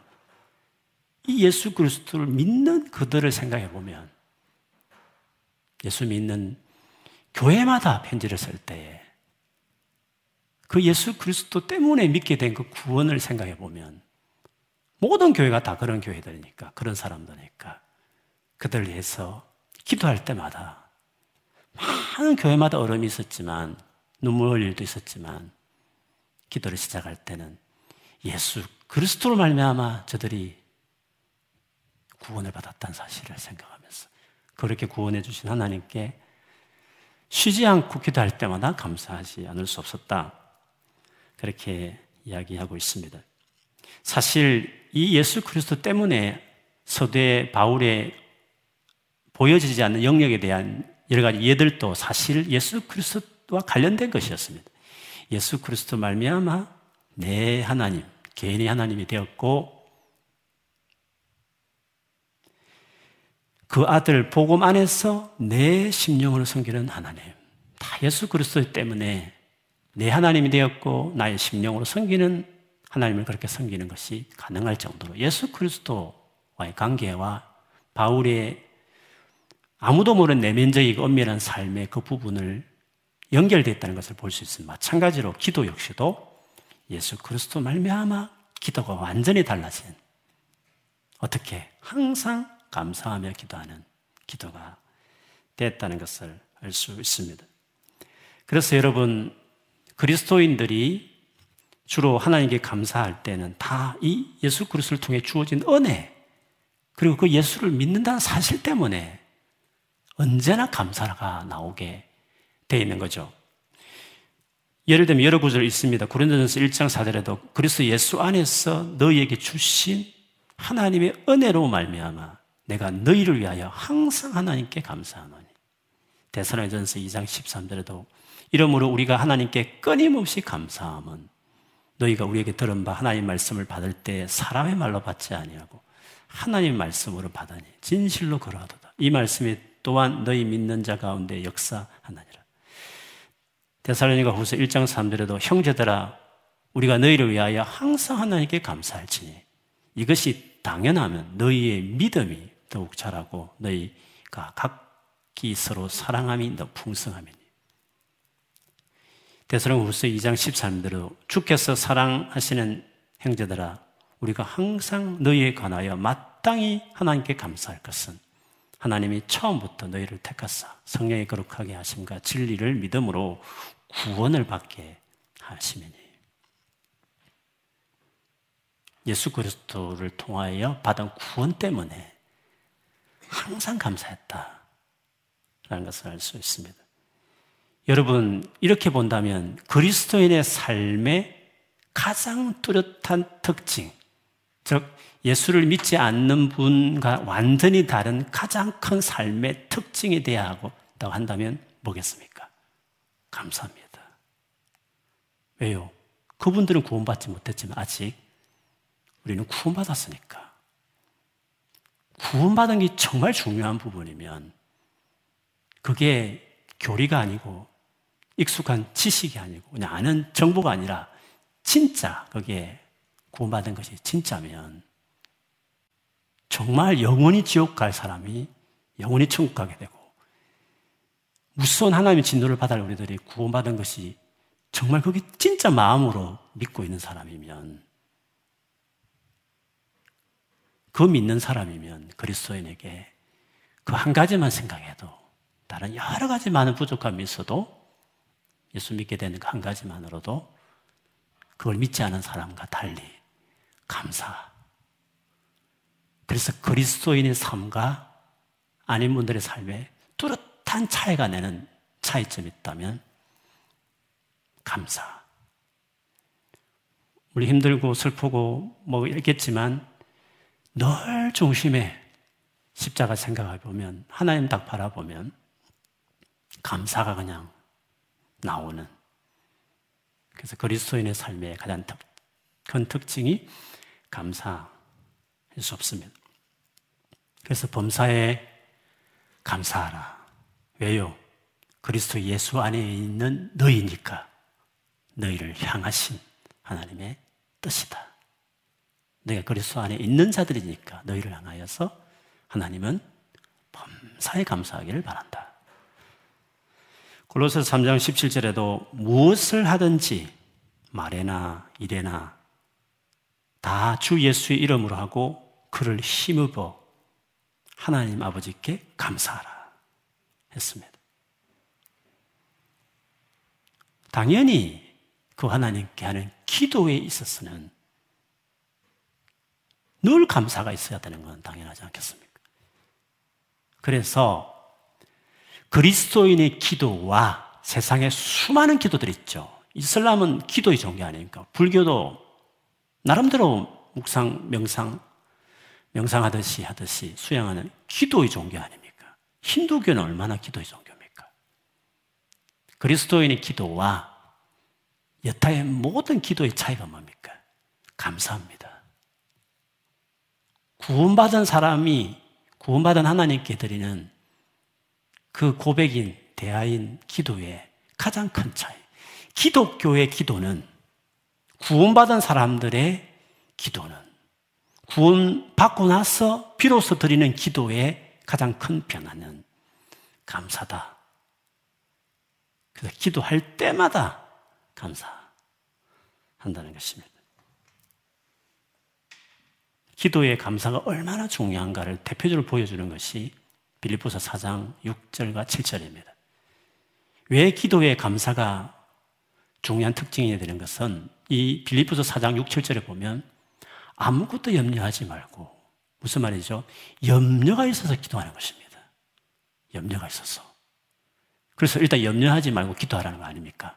이 1.27 1.45
예수 1.45 1.73
그리스도를 1.73 2.27
믿는 2.27 2.91
그들을 2.91 3.31
생각해 3.33 3.71
보면 3.71 4.11
예수 5.85 6.07
믿는 6.07 6.57
교회마다 7.33 8.03
편지를 8.03 8.39
쓸 8.39 8.57
때에 8.59 9.01
그 10.69 10.83
예수 10.83 11.17
그리스도 11.17 11.67
때문에 11.67 12.09
믿게 12.09 12.37
된 12.37 12.55
그 12.55 12.69
구원을 12.69 13.21
생각해 13.21 13.57
보면 13.57 14.03
모든 14.99 15.33
교회가 15.33 15.63
다 15.63 15.77
그런 15.77 16.01
교회들이니까 16.01 16.73
그런 16.75 16.95
사람들이니까 16.95 17.81
그들 18.57 18.89
위해서 18.89 19.47
기도할 19.85 20.25
때마다 20.25 20.89
많은 21.73 22.37
교회마다 22.37 22.79
어려움이 22.79 23.07
있었지만 23.07 23.77
눈물 24.21 24.63
일도 24.63 24.83
있었지만 24.83 25.51
기도를 26.49 26.79
시작할 26.79 27.17
때는 27.25 27.59
예수 28.25 28.63
그리스도로 28.87 29.37
말미암아 29.37 30.07
저들이 30.07 30.63
구원을 32.27 32.53
받았다는 32.53 32.95
사실을 32.95 33.37
생각하면서 33.39 34.09
그렇게 34.55 34.87
구원해 34.87 35.23
주신 35.23 35.51
하나님께 35.51 36.19
쉬지 37.29 37.67
않고 37.67 38.01
기도할 38.01 38.39
때마다 38.39 38.77
감사하지 38.77 39.47
않을 39.49 39.67
수 39.67 39.81
없었다. 39.81 40.33
그렇게 41.37 41.99
이야기하고 42.25 42.77
있습니다. 42.77 43.19
사실 44.03 44.89
이 44.93 45.17
예수 45.17 45.43
그리스도 45.43 45.83
때문에 45.83 46.43
서대 46.85 47.51
바울의 47.53 48.15
보여지지 49.33 49.83
않는 49.83 50.05
영역에 50.05 50.39
대한 50.39 50.89
여러 51.11 51.23
가지 51.23 51.41
예들도 51.41 51.95
사실 51.95 52.49
예수 52.51 52.87
그리스도와 52.87 53.63
관련된 53.63 54.11
것이었습니다. 54.11 54.71
예수 55.33 55.61
그리스도 55.61 55.97
말미암아 55.97 56.69
내 57.15 57.63
하나님, 57.63 58.05
개인의 58.35 58.67
하나님이 58.69 59.07
되었고 59.07 59.84
그 63.66 63.83
아들 63.83 64.31
복음 64.31 64.62
안에서 64.62 65.35
내 65.38 65.90
심령을 65.90 66.46
섬기는 66.46 66.88
하나님. 66.88 67.22
다 67.79 67.98
예수 68.03 68.29
그리스도 68.29 68.72
때문에 68.72 69.33
내 69.94 70.09
하나님이 70.11 70.50
되었고 70.50 71.12
나의 71.16 71.38
심령으로 71.38 71.85
섬기는 71.85 72.46
하나님을 72.90 73.24
그렇게 73.24 73.48
섬기는 73.48 73.88
것이 73.88 74.29
가능할 74.37 74.77
정도로 74.77 75.18
예수 75.18 75.50
그리스도와의 75.53 76.74
관계와 76.77 77.42
바울의 77.94 78.62
아무도 79.79 80.14
모르는 80.14 80.40
내면적이고 80.40 81.03
엄밀한 81.05 81.38
삶의 81.38 81.88
그 81.90 82.00
부분을 82.00 82.64
연결됐다는 83.33 83.94
것을 83.94 84.16
볼 84.16 84.31
수 84.31 84.44
있습니다. 84.44 84.72
마찬가지로 84.72 85.35
기도 85.38 85.66
역시도 85.66 86.35
예수 86.90 87.18
그리스도 87.18 87.61
말미암아 87.61 88.31
기도가 88.61 88.94
완전히 88.94 89.44
달라진 89.44 89.94
어떻게 91.18 91.68
항상 91.81 92.54
감사하며 92.75 93.33
기도하는 93.33 93.85
기도가 94.27 94.77
됐다는 95.57 95.99
것을 95.99 96.41
알 96.61 96.73
수 96.73 96.93
있습니다. 96.93 97.45
그래서 98.47 98.77
여러분 98.77 99.37
그리스도인들이 99.97 101.15
주로 101.87 102.19
하나님께 102.19 102.59
감사할 102.59 103.23
때는 103.23 103.55
다 103.59 103.97
이 104.01 104.27
예수 104.43 104.67
그리스도를 104.67 105.01
통해 105.01 105.21
주어진 105.21 105.63
은혜 105.69 106.13
그리고 106.95 107.17
그 107.17 107.29
예수를 107.29 107.71
믿는다는 107.71 108.19
사실 108.19 108.63
때문에 108.63 109.21
언제나 110.17 110.69
감사가 110.71 111.45
나오게 111.49 112.09
되어 112.69 112.81
있는 112.81 112.99
거죠. 112.99 113.33
예를 114.89 115.07
들면 115.07 115.25
여러 115.25 115.41
구절 115.41 115.65
있습니다. 115.65 116.07
고린도전서 116.07 116.61
1장 116.61 116.89
4절에도 116.89 117.53
그리스도 117.55 117.85
예수 117.85 118.21
안에서 118.21 118.83
너희에게 118.99 119.37
주신 119.37 120.07
하나님의 120.57 121.25
은혜로 121.29 121.69
말미암아 121.69 122.44
내가 122.66 122.90
너희를 122.90 123.40
위하여 123.40 123.68
항상 123.68 124.35
하나님께 124.35 124.81
감사하노니. 124.81 125.44
대선의전서 126.33 126.98
2장 127.00 127.24
13절에도 127.24 128.07
이러므로 128.50 128.88
우리가 128.88 129.16
하나님께 129.16 129.81
끊임없이 129.81 130.40
감사함은 130.40 131.29
너희가 131.98 132.24
우리에게 132.24 132.53
들은 132.53 132.85
바 132.85 132.92
하나님 132.92 133.27
말씀을 133.27 133.64
받을 133.64 133.92
때 133.92 134.27
사람의 134.27 134.74
말로 134.74 135.00
받지 135.00 135.35
아니하고 135.35 135.81
하나님 136.27 136.77
말씀으로 136.77 137.29
받으니 137.29 137.62
진실로 137.81 138.38
그러하도다. 138.38 138.94
이 138.98 139.11
말씀이 139.11 139.57
또한 139.83 140.24
너희 140.24 140.44
믿는 140.44 140.83
자 140.83 140.98
가운데 140.98 141.44
역사하나니라. 141.44 142.42
데살로니가 143.85 144.31
후서 144.31 144.57
1장 144.57 144.87
3절에도 144.87 145.38
형제들아 145.40 146.18
우리가 146.72 146.98
너희를 146.98 147.31
위하여 147.31 147.62
항상 147.62 148.20
하나님께 148.20 148.62
감사할지니 148.62 149.42
이것이 149.94 150.61
당연하면 150.62 151.33
너희의 151.35 151.83
믿음이 151.83 152.54
더욱 152.75 152.97
자라고 152.97 153.51
너희가 153.59 154.53
각기 154.57 155.55
서로 155.55 155.89
사랑함이 155.89 156.57
더 156.57 156.69
풍성하면 156.75 157.33
대사령후서 159.47 160.09
2장 160.09 160.35
13절로 160.35 161.17
주께서 161.29 161.77
사랑하시는 161.77 162.85
형제들아 163.21 163.79
우리가 164.19 164.43
항상 164.43 165.23
너희에 165.23 165.55
관하여 165.55 165.95
마땅히 165.95 166.83
하나님께 166.95 167.37
감사할 167.37 167.81
것은 167.81 168.19
하나님이 168.81 169.23
처음부터 169.29 169.87
너희를 169.87 170.19
택하사 170.19 170.77
성령의 170.85 171.29
거룩하게 171.29 171.75
하심과 171.75 172.19
진리를 172.21 172.75
믿음으로 172.75 173.41
구원을 173.87 174.49
받게 174.49 174.99
하시면니. 175.39 175.95
예수 179.07 179.31
그리스도를 179.31 180.11
통하여 180.17 180.81
받은 180.81 181.11
구원 181.15 181.53
때문에 181.53 182.13
항상 183.35 183.79
감사했다. 183.79 184.61
라는 185.68 185.85
것을 185.85 186.09
알 186.09 186.20
수 186.20 186.37
있습니다. 186.37 186.77
여러분, 187.88 188.49
이렇게 188.61 188.90
본다면 188.90 189.59
그리스도인의 189.66 190.44
삶의 190.44 191.51
가장 191.92 192.61
뚜렷한 192.62 193.29
특징, 193.42 193.92
즉, 194.62 194.85
예수를 195.25 195.66
믿지 195.66 195.97
않는 195.97 196.51
분과 196.51 197.25
완전히 197.27 197.87
다른 197.87 198.31
가장 198.31 198.79
큰 198.81 199.01
삶의 199.01 199.68
특징에 199.68 200.23
대하고 200.23 200.70
한다면 201.01 201.59
뭐겠습니까? 201.81 202.49
감사합니다. 203.31 204.01
왜요? 205.59 205.90
그분들은 206.38 206.83
구원받지 206.83 207.29
못했지만 207.29 207.79
아직 207.79 208.14
우리는 209.25 209.47
구원받았으니까. 209.47 210.44
구원받은 212.25 212.79
게 212.79 212.97
정말 212.97 213.33
중요한 213.33 213.79
부분이면 213.79 214.53
그게 215.83 216.41
교리가 216.81 217.19
아니고 217.19 217.67
익숙한 218.39 218.87
지식이 218.95 219.39
아니고 219.39 219.71
그냥 219.71 219.95
아는 219.95 220.27
정보가 220.33 220.71
아니라 220.71 221.09
진짜 221.63 222.27
거기에 222.31 222.81
구원받은 223.31 223.75
것이 223.75 223.97
진짜면 224.03 224.83
정말 226.49 227.03
영원히 227.03 227.45
지옥 227.45 227.77
갈 227.77 227.93
사람이 227.93 228.49
영원히 229.01 229.29
천국 229.29 229.55
가게 229.55 229.77
되고 229.77 229.93
무서운 231.53 231.93
하나님의 231.93 232.25
진노를 232.25 232.57
받을 232.57 232.81
우리들이 232.81 233.19
구원받은 233.19 233.77
것이 233.77 234.17
정말 234.73 235.03
그게 235.03 235.21
진짜 235.39 235.71
마음으로 235.71 236.39
믿고 236.55 236.85
있는 236.85 236.99
사람이면 236.99 237.84
그 240.95 241.03
믿는 241.03 241.39
사람이면 241.41 242.13
그리스도인에게 242.17 243.11
그 243.83 243.95
한 243.95 244.13
가지만 244.13 244.51
생각해도 244.51 245.11
다른 245.67 245.95
여러 245.95 246.29
가지 246.29 246.51
많은 246.51 246.75
부족함이 246.77 247.23
있어도 247.23 247.85
예수 248.75 248.95
믿게 248.95 249.17
되는 249.17 249.39
그 249.39 249.49
한 249.49 249.61
가지만으로도 249.61 250.55
그걸 251.57 251.77
믿지 251.77 252.03
않은 252.03 252.23
사람과 252.23 252.67
달리 252.67 253.03
감사. 253.89 254.53
그래서 256.27 256.53
그리스도인의 256.63 257.35
삶과 257.35 258.13
아닌 258.87 259.15
분들의 259.15 259.41
삶에 259.43 259.91
뚜렷한 260.17 260.89
차이가 260.89 261.29
내는 261.29 261.69
차이점이 262.03 262.49
있다면 262.49 263.03
감사. 264.63 265.23
우리 267.35 267.47
힘들고 267.49 267.95
슬프고 267.95 268.81
뭐 268.85 269.07
있겠지만 269.09 269.87
늘 270.75 271.33
중심에 271.33 272.01
십자가 272.75 273.15
생각해 273.15 273.61
보면 273.61 274.05
하나님 274.09 274.49
딱 274.49 274.67
바라보면 274.67 275.33
감사가 276.63 277.15
그냥 277.15 277.51
나오는 278.39 278.87
그래서 280.31 280.57
그리스도인의 280.57 281.15
삶의 281.15 281.57
가장 281.57 281.85
큰 282.67 282.87
특징이 282.87 283.49
감사할 284.11 284.67
수 285.61 285.75
없습니다. 285.75 286.11
그래서 287.45 287.69
범사에 287.69 288.41
감사하라. 289.45 290.27
왜요? 290.81 291.17
그리스도 291.81 292.21
예수 292.23 292.61
안에 292.61 292.79
있는 292.79 293.51
너희니까 293.55 294.29
너희를 295.15 295.55
향하신 295.63 296.19
하나님의 296.63 297.17
뜻이다. 297.61 298.13
내가 299.25 299.43
그리스도 299.43 299.81
안에 299.81 299.97
있는 299.97 300.31
자들이니까 300.31 301.03
너희를 301.05 301.33
향하여서 301.35 302.01
하나님은 302.49 303.01
범사에 303.73 304.45
감사하기를 304.45 305.03
바란다. 305.03 305.53
골로새 307.27 307.61
3장 307.61 307.97
17절에도 307.97 308.95
무엇을 308.95 309.69
하든지 309.69 310.33
말에나 310.93 311.69
일에나 311.81 312.39
다 313.61 313.97
주 313.99 314.21
예수의 314.21 314.59
이름으로 314.61 314.95
하고 314.95 315.67
그를 315.71 315.99
힘입어 315.99 316.79
하나님 317.77 318.23
아버지께 318.23 318.85
감사하라 318.97 319.73
했습니다. 320.55 320.93
당연히 324.13 324.95
그 325.35 325.47
하나님께 325.49 326.05
하는 326.05 326.31
기도에 326.47 326.95
있어서는 326.97 327.71
늘 330.05 330.27
감사가 330.27 330.71
있어야 330.71 330.99
되는 330.99 331.23
건 331.23 331.43
당연하지 331.43 331.83
않겠습니까? 331.83 332.29
그래서 333.81 334.55
그리스도인의 335.71 336.59
기도와 336.59 337.61
세상에 337.62 338.11
수많은 338.11 338.79
기도들이 338.79 339.11
있죠. 339.12 339.51
이슬람은 339.73 340.47
기도의 340.47 340.79
종교 340.79 341.05
아닙니까? 341.05 341.47
불교도 341.55 342.23
나름대로 343.03 343.90
묵상, 343.95 344.51
명상, 344.51 345.01
명상하듯이 345.93 346.62
하듯이 346.64 347.14
수양하는 347.17 347.71
기도의 347.88 348.29
종교 348.29 348.59
아닙니까? 348.59 349.17
힌두교는 349.40 350.03
얼마나 350.03 350.37
기도의 350.37 350.67
종교입니까? 350.67 351.27
그리스도인의 352.79 353.40
기도와 353.40 354.14
여타의 355.25 355.64
모든 355.64 356.21
기도의 356.21 356.53
차이가 356.53 356.85
뭡니까? 356.85 357.33
감사합니다. 357.97 358.74
구원받은 360.87 361.47
사람이 361.47 362.14
구원받은 362.59 363.07
하나님께 363.07 363.57
드리는 363.57 364.11
그 365.33 365.57
고백인 365.57 366.14
대하인 366.37 367.01
기도의 367.07 367.66
가장 367.97 368.29
큰 368.29 368.55
차이. 368.55 368.77
기독교의 369.35 370.11
기도는 370.11 370.66
구원받은 371.61 372.20
사람들의 372.20 373.14
기도는 373.57 373.97
구원받고 374.88 375.87
나서 375.87 376.55
비로소 376.57 376.99
드리는 376.99 377.35
기도의 377.35 378.18
가장 378.27 378.59
큰 378.59 378.87
변화는 378.87 379.42
감사다. 380.27 380.97
그래서 382.75 382.94
기도할 382.99 383.57
때마다 383.57 384.23
감사한다는 384.75 386.75
것입니다. 386.75 387.13
기도의 389.97 390.39
감사가 390.39 390.83
얼마나 390.85 391.29
중요한가를 391.29 391.99
대표적으로 391.99 392.47
보여주는 392.47 392.89
것이 392.89 393.33
빌립보서 393.81 394.19
4장 394.19 394.73
6절과 394.85 395.47
7절입니다. 395.47 396.05
왜 397.31 397.51
기도의 397.53 397.97
감사가 397.97 398.75
중요한 399.63 399.95
특징이 399.95 400.39
되는 400.39 400.59
것은 400.59 401.09
이 401.29 401.65
빌립보서 401.65 402.03
4장 402.03 402.37
6, 402.37 402.47
7절에 402.47 402.85
보면 402.85 403.23
아무것도 403.97 404.55
염려하지 404.55 405.07
말고 405.07 405.51
무슨 406.01 406.23
말이죠? 406.23 406.65
염려가 407.07 407.67
있어서 407.67 407.95
기도하는 407.95 408.33
것입니다. 408.33 408.79
염려가 409.75 410.07
있어서. 410.07 410.43
그래서 411.57 411.79
일단 411.79 412.03
염려하지 412.03 412.51
말고 412.51 412.75
기도하라는 412.75 413.19
거 413.19 413.25
아닙니까? 413.25 413.77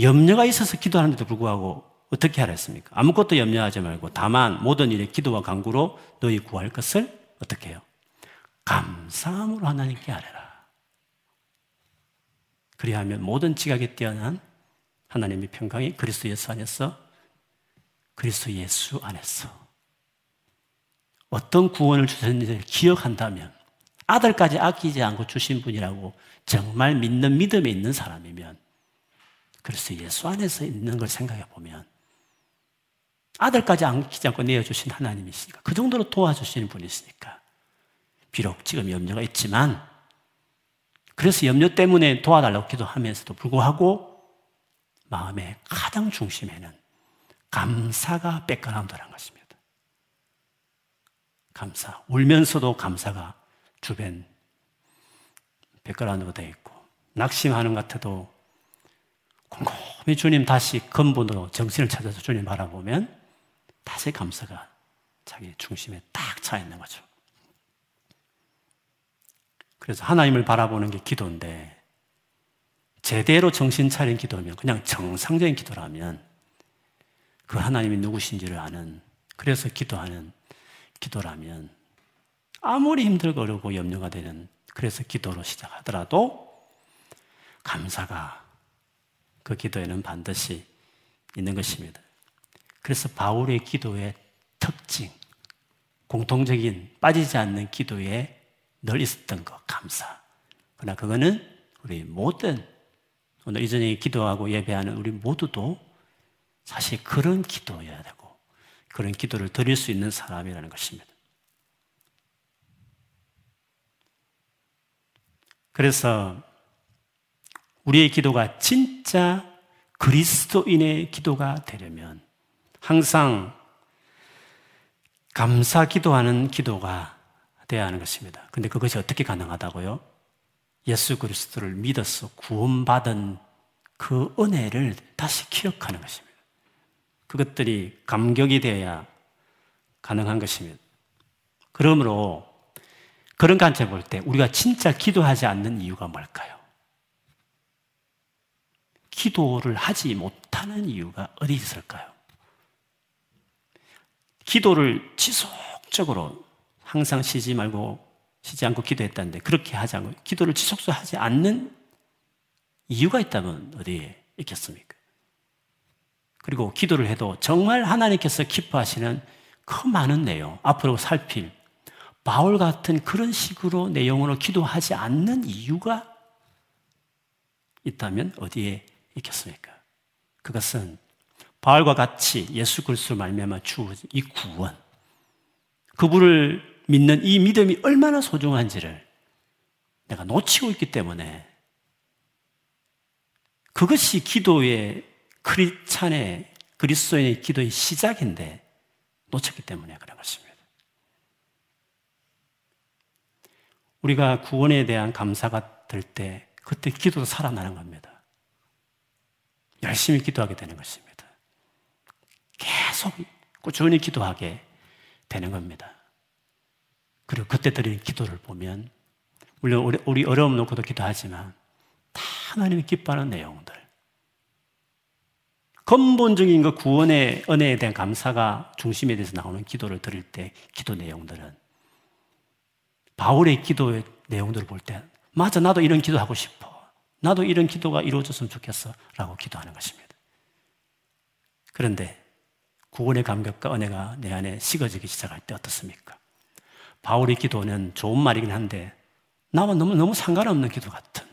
염려가 0.00 0.44
있어서 0.46 0.78
기도하는데도 0.78 1.24
불구하고 1.26 1.87
어떻게 2.10 2.40
하라 2.40 2.52
했습니까? 2.52 2.90
아무것도 2.92 3.36
염려하지 3.36 3.80
말고 3.80 4.10
다만 4.14 4.62
모든 4.62 4.90
일에 4.90 5.06
기도와 5.06 5.42
간구로 5.42 5.98
너희 6.20 6.38
구할 6.38 6.70
것을 6.70 7.18
어떻게 7.42 7.70
해요? 7.70 7.80
감사함으로 8.64 9.66
하나님께 9.66 10.12
아뢰라. 10.12 10.48
그리하면 12.76 13.22
모든 13.22 13.54
지각에 13.54 13.94
뛰어난 13.94 14.40
하나님의 15.08 15.48
평강이 15.48 15.96
그리스도 15.96 16.28
예수 16.28 16.52
안에서 16.52 16.98
그리스도 18.14 18.52
예수 18.52 18.98
안에서 19.02 19.48
어떤 21.30 21.72
구원을 21.72 22.06
주셨는지를 22.06 22.60
기억한다면 22.62 23.52
아들까지 24.06 24.58
아끼지 24.58 25.02
않고 25.02 25.26
주신 25.26 25.60
분이라고 25.60 26.14
정말 26.46 26.94
믿는 26.94 27.36
믿음에 27.36 27.68
있는 27.68 27.92
사람이면 27.92 28.58
그리스도 29.62 30.02
예수 30.02 30.28
안에서 30.28 30.64
있는 30.64 30.96
걸 30.96 31.08
생각해 31.08 31.44
보면 31.50 31.84
아들까지 33.38 33.84
안기지 33.84 34.28
않고 34.28 34.42
내어주신 34.42 34.92
하나님이시니까. 34.92 35.60
그 35.62 35.74
정도로 35.74 36.10
도와주시는 36.10 36.68
분이시니까. 36.68 37.40
비록 38.32 38.64
지금 38.64 38.90
염려가 38.90 39.22
있지만, 39.22 39.82
그래서 41.14 41.46
염려 41.46 41.74
때문에 41.74 42.22
도와달라고 42.22 42.68
기도하면서도 42.68 43.34
불구하고 43.34 44.22
마음의 45.08 45.56
가장 45.64 46.10
중심에는 46.10 46.70
감사가 47.50 48.44
백그라운드라는 48.46 49.10
것입니다. 49.10 49.56
감사. 51.54 52.02
울면서도 52.08 52.76
감사가 52.76 53.34
주변 53.80 54.26
백그라운드가 55.84 56.32
되어 56.32 56.48
있고, 56.48 56.72
낙심하는 57.14 57.74
것 57.74 57.88
같아도 57.88 58.32
곰곰이 59.48 60.16
주님 60.16 60.44
다시 60.44 60.78
근본으로 60.90 61.50
정신을 61.50 61.88
찾아서 61.88 62.20
주님 62.20 62.44
바라보면 62.44 63.17
다시 63.88 64.12
감사가 64.12 64.68
자기 65.24 65.54
중심에 65.56 66.02
딱 66.12 66.28
차 66.48 66.56
있는 66.58 66.78
거죠. 66.78 67.02
그래서 69.78 70.04
하나님을 70.04 70.46
바라보는 70.46 70.90
게 70.90 70.98
기도인데, 70.98 71.76
제대로 73.02 73.50
정신 73.50 73.90
차린 73.90 74.16
기도면, 74.16 74.56
그냥 74.56 74.82
정상적인 74.84 75.54
기도라면, 75.54 76.22
그 77.46 77.58
하나님이 77.58 77.98
누구신지를 77.98 78.58
아는, 78.58 79.02
그래서 79.36 79.68
기도하는 79.68 80.32
기도라면, 81.00 81.68
아무리 82.62 83.04
힘들고 83.04 83.42
어려고 83.42 83.74
염려가 83.74 84.08
되는, 84.08 84.48
그래서 84.74 85.02
기도로 85.02 85.42
시작하더라도, 85.42 86.66
감사가 87.62 88.42
그 89.42 89.54
기도에는 89.54 90.00
반드시 90.00 90.66
있는 91.36 91.54
것입니다. 91.54 92.00
그래서 92.80 93.08
바울의 93.08 93.60
기도의 93.64 94.14
특징, 94.58 95.10
공통적인 96.06 96.96
빠지지 97.00 97.36
않는 97.36 97.70
기도에 97.70 98.40
늘 98.82 99.00
있었던 99.00 99.44
것, 99.44 99.60
감사. 99.66 100.20
그러나 100.76 100.94
그거는 100.94 101.44
우리 101.84 102.04
모든 102.04 102.64
오늘 103.44 103.62
이전에 103.62 103.96
기도하고 103.96 104.50
예배하는 104.50 104.96
우리 104.96 105.10
모두도 105.10 105.78
사실 106.64 107.02
그런 107.02 107.42
기도여야 107.42 108.02
되고 108.02 108.36
그런 108.88 109.12
기도를 109.12 109.48
드릴 109.48 109.76
수 109.76 109.90
있는 109.90 110.10
사람이라는 110.10 110.68
것입니다. 110.68 111.06
그래서 115.72 116.42
우리의 117.84 118.10
기도가 118.10 118.58
진짜 118.58 119.48
그리스도인의 119.98 121.10
기도가 121.10 121.54
되려면 121.64 122.20
항상 122.80 123.56
감사 125.34 125.84
기도하는 125.86 126.48
기도가 126.48 127.16
되어야 127.68 127.86
하는 127.86 127.98
것입니다. 127.98 128.48
근데 128.50 128.68
그것이 128.68 128.98
어떻게 128.98 129.24
가능하다고요? 129.24 130.00
예수 130.88 131.18
그리스도를 131.18 131.74
믿어서 131.74 132.28
구원받은 132.34 133.38
그 133.96 134.34
은혜를 134.38 134.96
다시 135.16 135.48
기억하는 135.50 136.00
것입니다. 136.00 136.34
그것들이 137.26 138.00
감격이 138.06 138.60
되어야 138.60 139.06
가능한 140.00 140.38
것입니다. 140.38 140.78
그러므로 141.72 142.48
그런 143.36 143.58
관점 143.58 143.90
볼때 143.90 144.20
우리가 144.24 144.50
진짜 144.50 144.92
기도하지 144.92 145.46
않는 145.46 145.80
이유가 145.80 146.08
뭘까요? 146.08 146.58
기도를 149.10 149.74
하지 149.74 150.14
못하는 150.14 150.88
이유가 150.88 151.28
어디 151.40 151.54
있을까요? 151.54 152.17
기도를 154.48 155.12
지속적으로 155.16 156.42
항상 156.80 157.22
쉬지 157.22 157.52
말고 157.52 158.02
쉬지 158.40 158.64
않고 158.64 158.80
기도했다는데 158.80 159.40
그렇게 159.40 159.76
하지 159.76 159.96
않고 159.96 160.14
기도를 160.24 160.54
지속적으로 160.54 160.98
하지 160.98 161.18
않는 161.18 161.76
이유가 162.88 163.20
있다면 163.20 163.74
어디에 163.78 164.24
있겠습니까? 164.38 164.96
그리고 166.38 166.72
기도를 166.72 167.08
해도 167.08 167.36
정말 167.40 167.84
하나님께서 167.84 168.42
기뻐하시는 168.44 169.20
그 169.66 169.86
많은 169.86 170.22
내용, 170.22 170.58
앞으로 170.62 170.96
살필 170.96 171.52
바울 172.24 172.56
같은 172.56 173.04
그런 173.04 173.32
식으로 173.32 173.90
내용으로 173.90 174.38
기도하지 174.38 174.94
않는 174.94 175.44
이유가 175.44 176.10
있다면 177.84 178.32
어디에 178.38 178.86
있겠습니까? 179.14 179.72
그것은 180.42 180.96
바울과 181.60 181.94
같이 181.94 182.46
예수 182.52 182.84
그리스도 182.84 183.16
말미암아 183.16 183.60
주어진 183.60 184.08
이 184.12 184.22
구원, 184.22 184.76
그분을 185.96 186.62
믿는 186.86 187.24
이 187.24 187.38
믿음이 187.38 187.80
얼마나 187.82 188.20
소중한지를 188.20 189.06
내가 190.06 190.24
놓치고 190.24 190.70
있기 190.70 190.90
때문에 190.90 191.46
그것이 193.72 194.20
기도의 194.20 195.04
크리찬의 195.42 196.52
그리스도인의 196.78 197.42
기도의 197.42 197.70
시작인데 197.70 198.64
놓쳤기 199.26 199.62
때문에 199.62 199.98
그런 199.98 200.16
것입니다. 200.16 200.54
우리가 204.02 204.40
구원에 204.42 204.86
대한 204.86 205.12
감사가 205.12 205.86
들 205.88 206.02
때 206.02 206.46
그때 206.62 206.90
기도도 206.90 207.24
살아나는 207.24 207.74
겁니다. 207.74 208.22
열심히 209.82 210.20
기도하게 210.20 210.54
되는 210.54 210.76
것입니다. 210.76 211.17
계속 212.98 213.14
꾸준히 213.62 213.98
기도하게 213.98 214.60
되는 215.28 215.52
겁니다. 215.52 215.92
그리고 217.26 217.46
그때 217.46 217.70
드리는 217.70 218.00
기도를 218.00 218.38
보면, 218.38 218.90
물론 219.60 219.94
우리 220.04 220.24
어려움 220.24 220.56
놓고도 220.56 220.82
기도하지만, 220.82 221.54
다 222.12 222.22
하나님이 222.50 222.82
기뻐하는 222.82 223.30
내용들. 223.30 223.72
근본적인 225.84 226.62
그 226.62 226.74
구원의 226.74 227.44
은혜에 227.48 227.76
대한 227.76 227.94
감사가 227.94 228.72
중심에 228.76 229.14
대해서 229.14 229.32
나오는 229.40 229.62
기도를 229.62 230.00
드릴 230.00 230.24
때, 230.24 230.52
기도 230.72 230.96
내용들은, 230.96 231.56
바울의 233.16 233.62
기도의 233.62 234.02
내용들을 234.26 234.66
볼 234.66 234.80
때, 234.80 235.04
맞아, 235.32 235.60
나도 235.60 235.82
이런 235.82 236.02
기도하고 236.02 236.34
싶어. 236.34 236.90
나도 237.20 237.44
이런 237.44 237.68
기도가 237.68 238.02
이루어졌으면 238.02 238.50
좋겠어. 238.50 238.92
라고 239.16 239.36
기도하는 239.36 239.72
것입니다. 239.72 240.08
그런데 241.72 242.17
구원의 242.98 243.22
감격과 243.22 243.72
은혜가 243.72 244.16
내 244.18 244.32
안에 244.32 244.58
식어지기 244.58 245.06
시작할 245.06 245.38
때 245.38 245.54
어떻습니까? 245.54 246.18
바울의 247.02 247.36
기도는 247.36 247.94
좋은 247.94 248.18
말이긴 248.18 248.50
한데 248.50 248.92
나와 249.52 249.72
너무, 249.74 249.94
너무 249.94 250.14
상관없는 250.14 250.68
기도 250.68 250.90
같은 250.90 251.24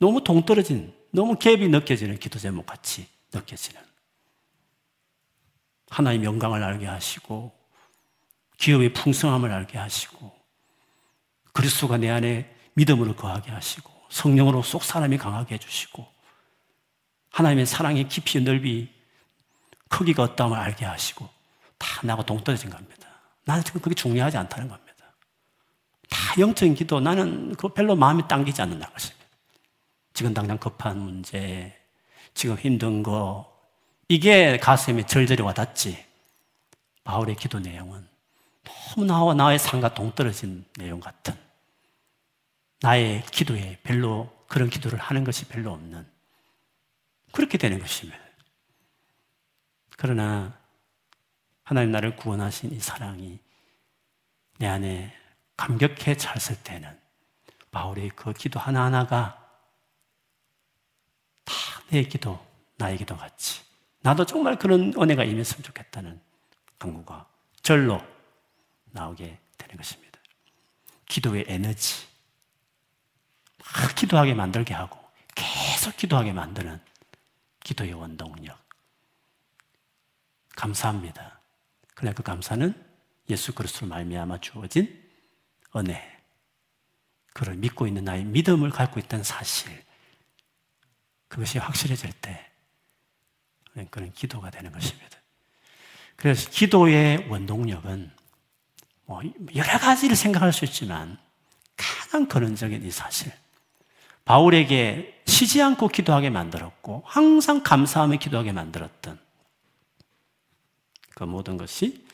너무 0.00 0.24
동떨어진, 0.24 0.92
너무 1.12 1.36
갭이 1.36 1.70
느껴지는 1.70 2.18
기도 2.18 2.40
제목 2.40 2.66
같이 2.66 3.06
느껴지는 3.32 3.80
하나님 5.88 6.24
영광을 6.24 6.64
알게 6.64 6.86
하시고 6.86 7.52
기업의 8.58 8.92
풍성함을 8.92 9.52
알게 9.52 9.78
하시고 9.78 10.36
그리스도가 11.52 11.96
내 11.98 12.10
안에 12.10 12.52
믿음으로 12.74 13.14
거하게 13.14 13.52
하시고 13.52 13.88
성령으로 14.08 14.62
속 14.62 14.82
사람이 14.82 15.16
강하게 15.16 15.54
해주시고 15.54 16.04
하나님의 17.30 17.66
사랑의 17.66 18.08
깊이 18.08 18.40
넓이 18.40 18.95
크기가 19.88 20.22
어떠함을 20.24 20.58
알게 20.58 20.84
하시고 20.84 21.28
다 21.78 22.00
나하고 22.02 22.24
동떨어진 22.24 22.70
겁니다. 22.70 23.08
나는 23.44 23.62
지금 23.64 23.80
그게 23.80 23.94
중요하지 23.94 24.36
않다는 24.36 24.68
겁니다. 24.68 24.86
다 26.08 26.34
영적인 26.38 26.74
기도 26.74 27.00
나는 27.00 27.54
그 27.54 27.68
별로 27.68 27.94
마음이 27.94 28.26
당기지 28.28 28.60
않는다는 28.62 28.92
것입니다. 28.92 29.26
지금 30.12 30.32
당장 30.32 30.58
급한 30.58 30.98
문제, 30.98 31.78
지금 32.34 32.56
힘든 32.56 33.02
거 33.02 33.54
이게 34.08 34.56
가슴에 34.56 35.04
절절히 35.04 35.42
와닿지. 35.42 36.04
바울의 37.04 37.36
기도 37.36 37.60
내용은 37.60 38.06
너무 38.64 39.06
나와 39.06 39.34
나의 39.34 39.58
삶과 39.58 39.94
동떨어진 39.94 40.64
내용 40.76 41.00
같은 41.00 41.34
나의 42.80 43.24
기도에 43.30 43.78
별로 43.82 44.30
그런 44.48 44.68
기도를 44.68 44.98
하는 44.98 45.22
것이 45.22 45.46
별로 45.46 45.72
없는 45.72 46.06
그렇게 47.32 47.58
되는 47.58 47.78
것입니다. 47.78 48.25
그러나 49.96 50.58
하나님 51.64 51.90
나를 51.90 52.16
구원하신 52.16 52.72
이 52.72 52.80
사랑이 52.80 53.40
내 54.58 54.66
안에 54.66 55.14
감격해 55.56 56.16
찼을 56.16 56.62
때는 56.62 56.98
바울의 57.70 58.10
그 58.10 58.32
기도 58.32 58.60
하나하나가 58.60 59.42
다 61.44 61.76
내 61.88 62.02
기도, 62.02 62.44
나의 62.76 62.98
기도 62.98 63.16
같이 63.16 63.62
나도 64.00 64.26
정말 64.26 64.58
그런 64.58 64.92
은혜가 64.96 65.24
임했으면 65.24 65.62
좋겠다는 65.62 66.20
강구가 66.78 67.26
절로 67.62 68.00
나오게 68.86 69.38
되는 69.58 69.76
것입니다. 69.76 70.20
기도의 71.06 71.44
에너지, 71.48 72.06
막 73.58 73.94
기도하게 73.94 74.34
만들게 74.34 74.74
하고 74.74 74.98
계속 75.34 75.96
기도하게 75.96 76.32
만드는 76.32 76.80
기도의 77.60 77.92
원동력. 77.94 78.65
감사합니다. 80.56 81.40
그러나 81.94 82.14
그 82.14 82.24
감사는 82.24 82.74
예수 83.30 83.54
그리스도로 83.54 83.88
말미암아 83.88 84.40
주어진 84.40 85.02
은혜. 85.76 86.16
그를 87.32 87.54
믿고 87.54 87.86
있는 87.86 88.04
나의 88.04 88.24
믿음을 88.24 88.70
갖고 88.70 88.98
있다는 88.98 89.22
사실. 89.22 89.70
그것이 91.28 91.58
확실해질 91.58 92.12
때 92.20 92.50
그런 93.90 94.10
기도가 94.12 94.50
되는 94.50 94.72
것입니다. 94.72 95.18
그래서 96.16 96.48
기도의 96.50 97.28
원동력은 97.28 98.10
뭐 99.04 99.20
여러 99.54 99.78
가지를 99.78 100.16
생각할 100.16 100.52
수 100.52 100.64
있지만 100.64 101.18
가장 101.76 102.26
근원적인 102.26 102.84
이 102.84 102.90
사실. 102.90 103.32
바울에게 104.24 105.22
쉬지 105.26 105.62
않고 105.62 105.88
기도하게 105.88 106.30
만들었고 106.30 107.02
항상 107.04 107.62
감사하며 107.62 108.16
기도하게 108.16 108.52
만들었던 108.52 109.25
그 111.16 111.24
모든 111.24 111.56
것이 111.56 112.06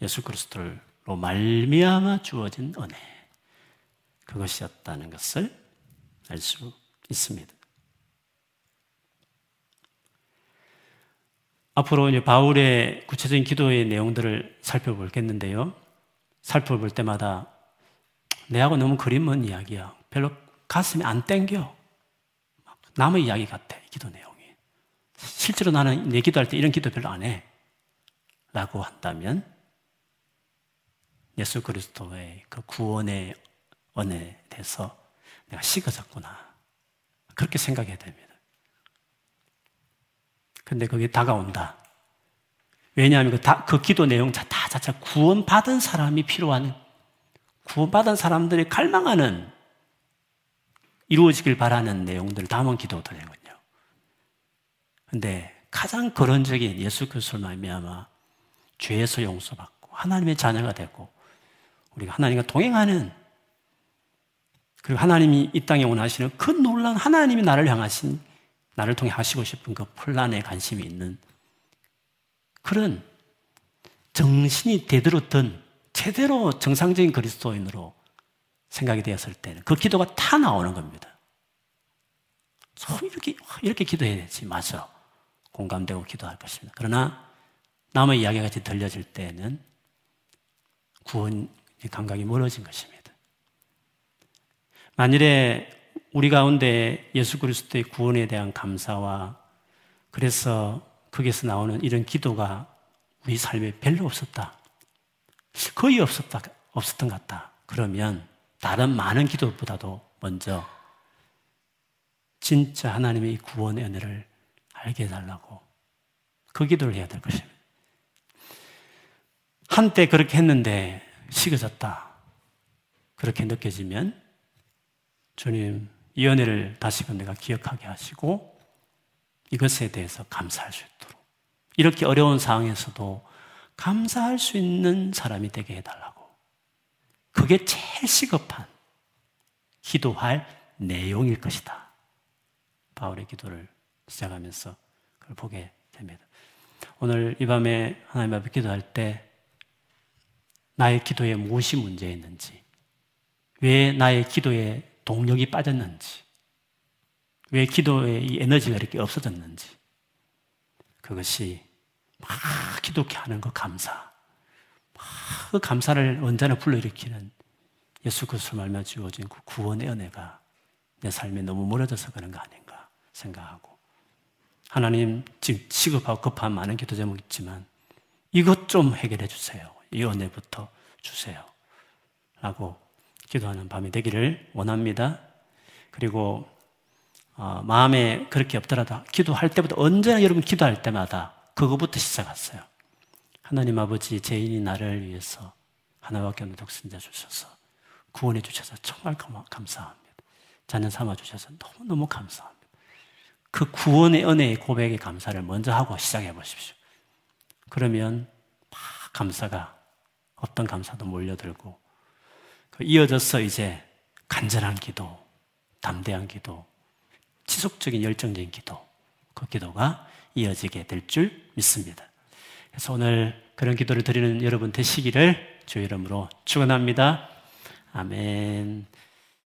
예수 0.00 0.22
그리스도로 0.22 1.16
말미암아 1.16 2.22
주어진 2.22 2.72
은혜 2.78 2.96
그것이었다는 4.26 5.10
것을 5.10 5.52
알 6.28 6.38
수 6.38 6.72
있습니다. 7.10 7.52
앞으로 11.74 12.08
이제 12.08 12.22
바울의 12.22 13.08
구체적인 13.08 13.42
기도의 13.42 13.86
내용들을 13.86 14.60
살펴볼겠는데요. 14.62 15.74
살펴볼 16.40 16.90
때마다 16.90 17.48
내하고 18.46 18.76
너무 18.76 18.96
그림 18.96 19.24
먼 19.24 19.44
이야기야. 19.44 19.96
별로 20.10 20.30
가슴이 20.68 21.02
안 21.02 21.24
땡겨. 21.24 21.76
남의 22.94 23.24
이야기 23.24 23.46
같아, 23.46 23.76
기도 23.90 24.08
내용이. 24.08 24.44
실제로 25.16 25.72
나는 25.72 26.08
내 26.08 26.20
기도할 26.20 26.48
때 26.48 26.56
이런 26.56 26.70
기도 26.70 26.90
별로 26.90 27.08
안 27.08 27.24
해. 27.24 27.42
라고 28.54 28.82
한다면 28.82 29.44
예수 31.36 31.60
그리스도의 31.60 32.44
그 32.48 32.62
구원의 32.64 33.34
은혜에 33.98 34.44
대해서 34.48 34.96
내가 35.46 35.60
식어졌구나. 35.60 36.54
그렇게 37.34 37.58
생각해야 37.58 37.96
됩니다. 37.96 38.32
근데 40.62 40.86
그게 40.86 41.08
다가온다. 41.08 41.76
왜냐하면 42.94 43.32
그, 43.32 43.40
다, 43.40 43.64
그 43.64 43.82
기도 43.82 44.06
내용 44.06 44.30
다 44.30 44.44
자체 44.68 44.92
구원받은 44.92 45.80
사람이 45.80 46.22
필요한, 46.22 46.80
구원받은 47.64 48.14
사람들이 48.14 48.68
갈망하는, 48.68 49.52
이루어지길 51.08 51.58
바라는 51.58 52.04
내용들을 52.04 52.46
담은 52.46 52.78
기도들이거든요. 52.78 53.58
근데 55.06 55.52
가장 55.72 56.14
거론적인 56.14 56.78
예수 56.78 57.08
그리스도를 57.08 57.44
말미암아 57.44 58.13
죄에서 58.84 59.22
용서받고 59.22 59.88
하나님의 59.92 60.36
자녀가 60.36 60.72
되고 60.72 61.08
우리가 61.94 62.14
하나님과 62.14 62.42
동행하는 62.42 63.12
그리고 64.82 65.00
하나님이 65.00 65.50
이 65.54 65.60
땅에 65.64 65.84
원하시는 65.84 66.32
그 66.36 66.50
놀라운 66.50 66.96
하나님이 66.96 67.42
나를 67.42 67.66
향하신 67.66 68.20
나를 68.74 68.94
통해 68.94 69.10
하시고 69.10 69.44
싶은 69.44 69.72
그 69.72 69.86
플란에 69.94 70.40
관심이 70.40 70.82
있는 70.82 71.16
그런 72.60 73.02
정신이 74.12 74.86
되들었던 74.86 75.62
제대로 75.94 76.52
정상적인 76.58 77.12
그리스도인으로 77.12 77.94
생각이 78.68 79.02
되었을 79.02 79.32
때는 79.32 79.62
그 79.64 79.76
기도가 79.76 80.14
다 80.14 80.36
나오는 80.36 80.74
겁니다. 80.74 81.08
이렇게, 83.00 83.36
이렇게 83.62 83.84
기도해야 83.84 84.16
되지. 84.16 84.44
맞아. 84.44 84.92
공감되고 85.52 86.02
기도할 86.04 86.36
것입니다. 86.38 86.74
그러나 86.76 87.23
남의 87.94 88.20
이야기 88.20 88.40
같이 88.40 88.62
들려질 88.62 89.04
때는 89.04 89.62
구원 91.04 91.48
감각이 91.90 92.24
멀어진 92.24 92.64
것입니다. 92.64 93.12
만일에 94.96 95.70
우리 96.12 96.28
가운데 96.28 97.08
예수 97.14 97.38
그리스도의 97.38 97.84
구원에 97.84 98.26
대한 98.26 98.52
감사와 98.52 99.38
그래서 100.10 100.84
거기에서 101.12 101.46
나오는 101.46 101.82
이런 101.84 102.04
기도가 102.04 102.66
우리 103.26 103.36
삶에 103.36 103.78
별로 103.78 104.06
없었다. 104.06 104.58
거의 105.76 106.00
없었다, 106.00 106.40
없었던 106.72 107.08
것 107.08 107.14
같다. 107.14 107.52
그러면 107.66 108.26
다른 108.60 108.90
많은 108.96 109.26
기도보다도 109.26 110.00
먼저 110.18 110.68
진짜 112.40 112.92
하나님의 112.92 113.38
구원의 113.38 113.84
은혜를 113.84 114.26
알게 114.72 115.04
해달라고 115.04 115.62
그 116.52 116.66
기도를 116.66 116.94
해야 116.94 117.06
될 117.06 117.20
것입니다. 117.20 117.53
한때 119.74 120.06
그렇게 120.06 120.38
했는데 120.38 121.02
식어졌다. 121.30 122.08
그렇게 123.16 123.44
느껴지면 123.44 124.22
주님 125.34 125.88
이 126.14 126.28
은혜를 126.28 126.76
다시금 126.78 127.18
내가 127.18 127.34
기억하게 127.34 127.86
하시고 127.86 128.56
이것에 129.50 129.90
대해서 129.90 130.22
감사할 130.30 130.72
수 130.72 130.84
있도록 130.84 131.20
이렇게 131.76 132.06
어려운 132.06 132.38
상황에서도 132.38 133.26
감사할 133.74 134.38
수 134.38 134.56
있는 134.56 135.12
사람이 135.12 135.48
되게 135.48 135.74
해달라고. 135.78 136.22
그게 137.32 137.64
제일 137.64 138.06
시급한 138.06 138.66
기도할 139.82 140.46
내용일 140.76 141.40
것이다. 141.40 141.90
바울의 142.94 143.26
기도를 143.26 143.66
시작하면서 144.06 144.76
그걸 145.18 145.34
보게 145.34 145.72
됩니다. 145.90 146.24
오늘 147.00 147.34
이 147.40 147.46
밤에 147.46 148.00
하나님 148.06 148.34
앞에 148.34 148.50
기도할 148.50 148.80
때 148.92 149.33
나의 150.76 151.04
기도에 151.04 151.34
무엇이 151.34 151.76
문제였는지, 151.76 152.62
왜 153.60 153.92
나의 153.92 154.28
기도에 154.28 154.82
동력이 155.04 155.50
빠졌는지, 155.50 156.22
왜 157.50 157.66
기도에 157.66 158.20
이 158.20 158.38
에너지가 158.40 158.76
이렇게 158.76 158.98
없어졌는지, 158.98 159.68
그것이 161.00 161.62
막 162.18 162.30
기도케 162.82 163.16
하는 163.16 163.40
그 163.40 163.50
감사, 163.52 164.12
막 164.94 165.04
그 165.54 165.60
감사를 165.60 166.20
언제나 166.24 166.56
불러일으키는 166.56 167.30
예수 168.06 168.26
그리스도 168.26 168.56
말며 168.56 168.82
주어진 168.82 169.28
그 169.28 169.38
구원의 169.44 169.88
은혜가 169.88 170.40
내 171.00 171.10
삶에 171.10 171.42
너무 171.42 171.64
멀어져서 171.66 172.10
그런 172.10 172.32
거 172.32 172.40
아닌가 172.40 172.88
생각하고 173.12 173.78
하나님 174.68 175.24
지금 175.40 175.64
시급하고 175.70 176.20
급한 176.20 176.52
많은 176.52 176.76
기도 176.76 176.96
제목 176.96 177.20
있지만 177.20 177.64
이것 178.32 178.68
좀 178.68 178.96
해결해 178.96 179.28
주세요. 179.28 179.73
이 179.94 180.04
은혜부터 180.04 180.68
주세요. 181.00 181.44
라고 182.40 182.76
기도하는 183.28 183.68
밤이 183.68 183.90
되기를 183.90 184.50
원합니다. 184.52 185.20
그리고 185.90 186.48
어, 187.36 187.62
마음에 187.64 188.26
그렇게 188.28 188.58
없더라도 188.58 189.02
기도할 189.12 189.50
때부터 189.50 189.76
언제나 189.78 190.22
여러분 190.22 190.42
기도할 190.42 190.82
때마다 190.82 191.34
그거부터 191.54 191.98
시작했어요. 191.98 192.60
하나님 193.42 193.78
아버지 193.78 194.20
죄인이 194.20 194.60
나를 194.60 195.06
위해서 195.06 195.52
하나밖에 196.00 196.44
없는 196.44 196.56
독생자 196.56 196.98
주셔서 196.98 197.48
구원해 198.12 198.40
주셔서 198.40 198.76
정말 198.82 199.16
감사합니다. 199.16 200.04
자녀 200.66 200.90
삼아 200.90 201.16
주셔서 201.16 201.50
너무너무 201.58 202.06
감사합니다. 202.06 202.68
그 203.50 203.70
구원의 203.70 204.24
은혜의 204.24 204.56
고백의 204.56 204.98
감사를 204.98 205.40
먼저 205.42 205.72
하고 205.72 205.96
시작해 205.96 206.32
보십시오. 206.32 206.74
그러면 207.68 208.28
막 208.70 208.80
감사가 209.12 209.76
어떤 210.44 210.66
감사도 210.66 211.06
몰려들고 211.06 211.78
그 212.70 212.84
이어져서 212.84 213.40
이제 213.40 213.82
간절한 214.28 214.74
기도, 214.76 215.18
담대한 215.80 216.28
기도, 216.28 216.66
지속적인 217.46 218.02
열정적인 218.02 218.50
기도, 218.50 218.78
그 219.32 219.46
기도가 219.46 220.06
이어지게 220.34 220.86
될 220.86 221.06
줄 221.06 221.42
믿습니다. 221.54 222.04
그래서 222.70 222.92
오늘 222.92 223.42
그런 223.54 223.74
기도를 223.76 224.02
드리는 224.02 224.42
여러분 224.42 224.72
되시기를 224.72 225.60
주 225.66 225.78
이름으로 225.78 226.28
축원합니다. 226.44 227.28
아멘. 227.92 228.86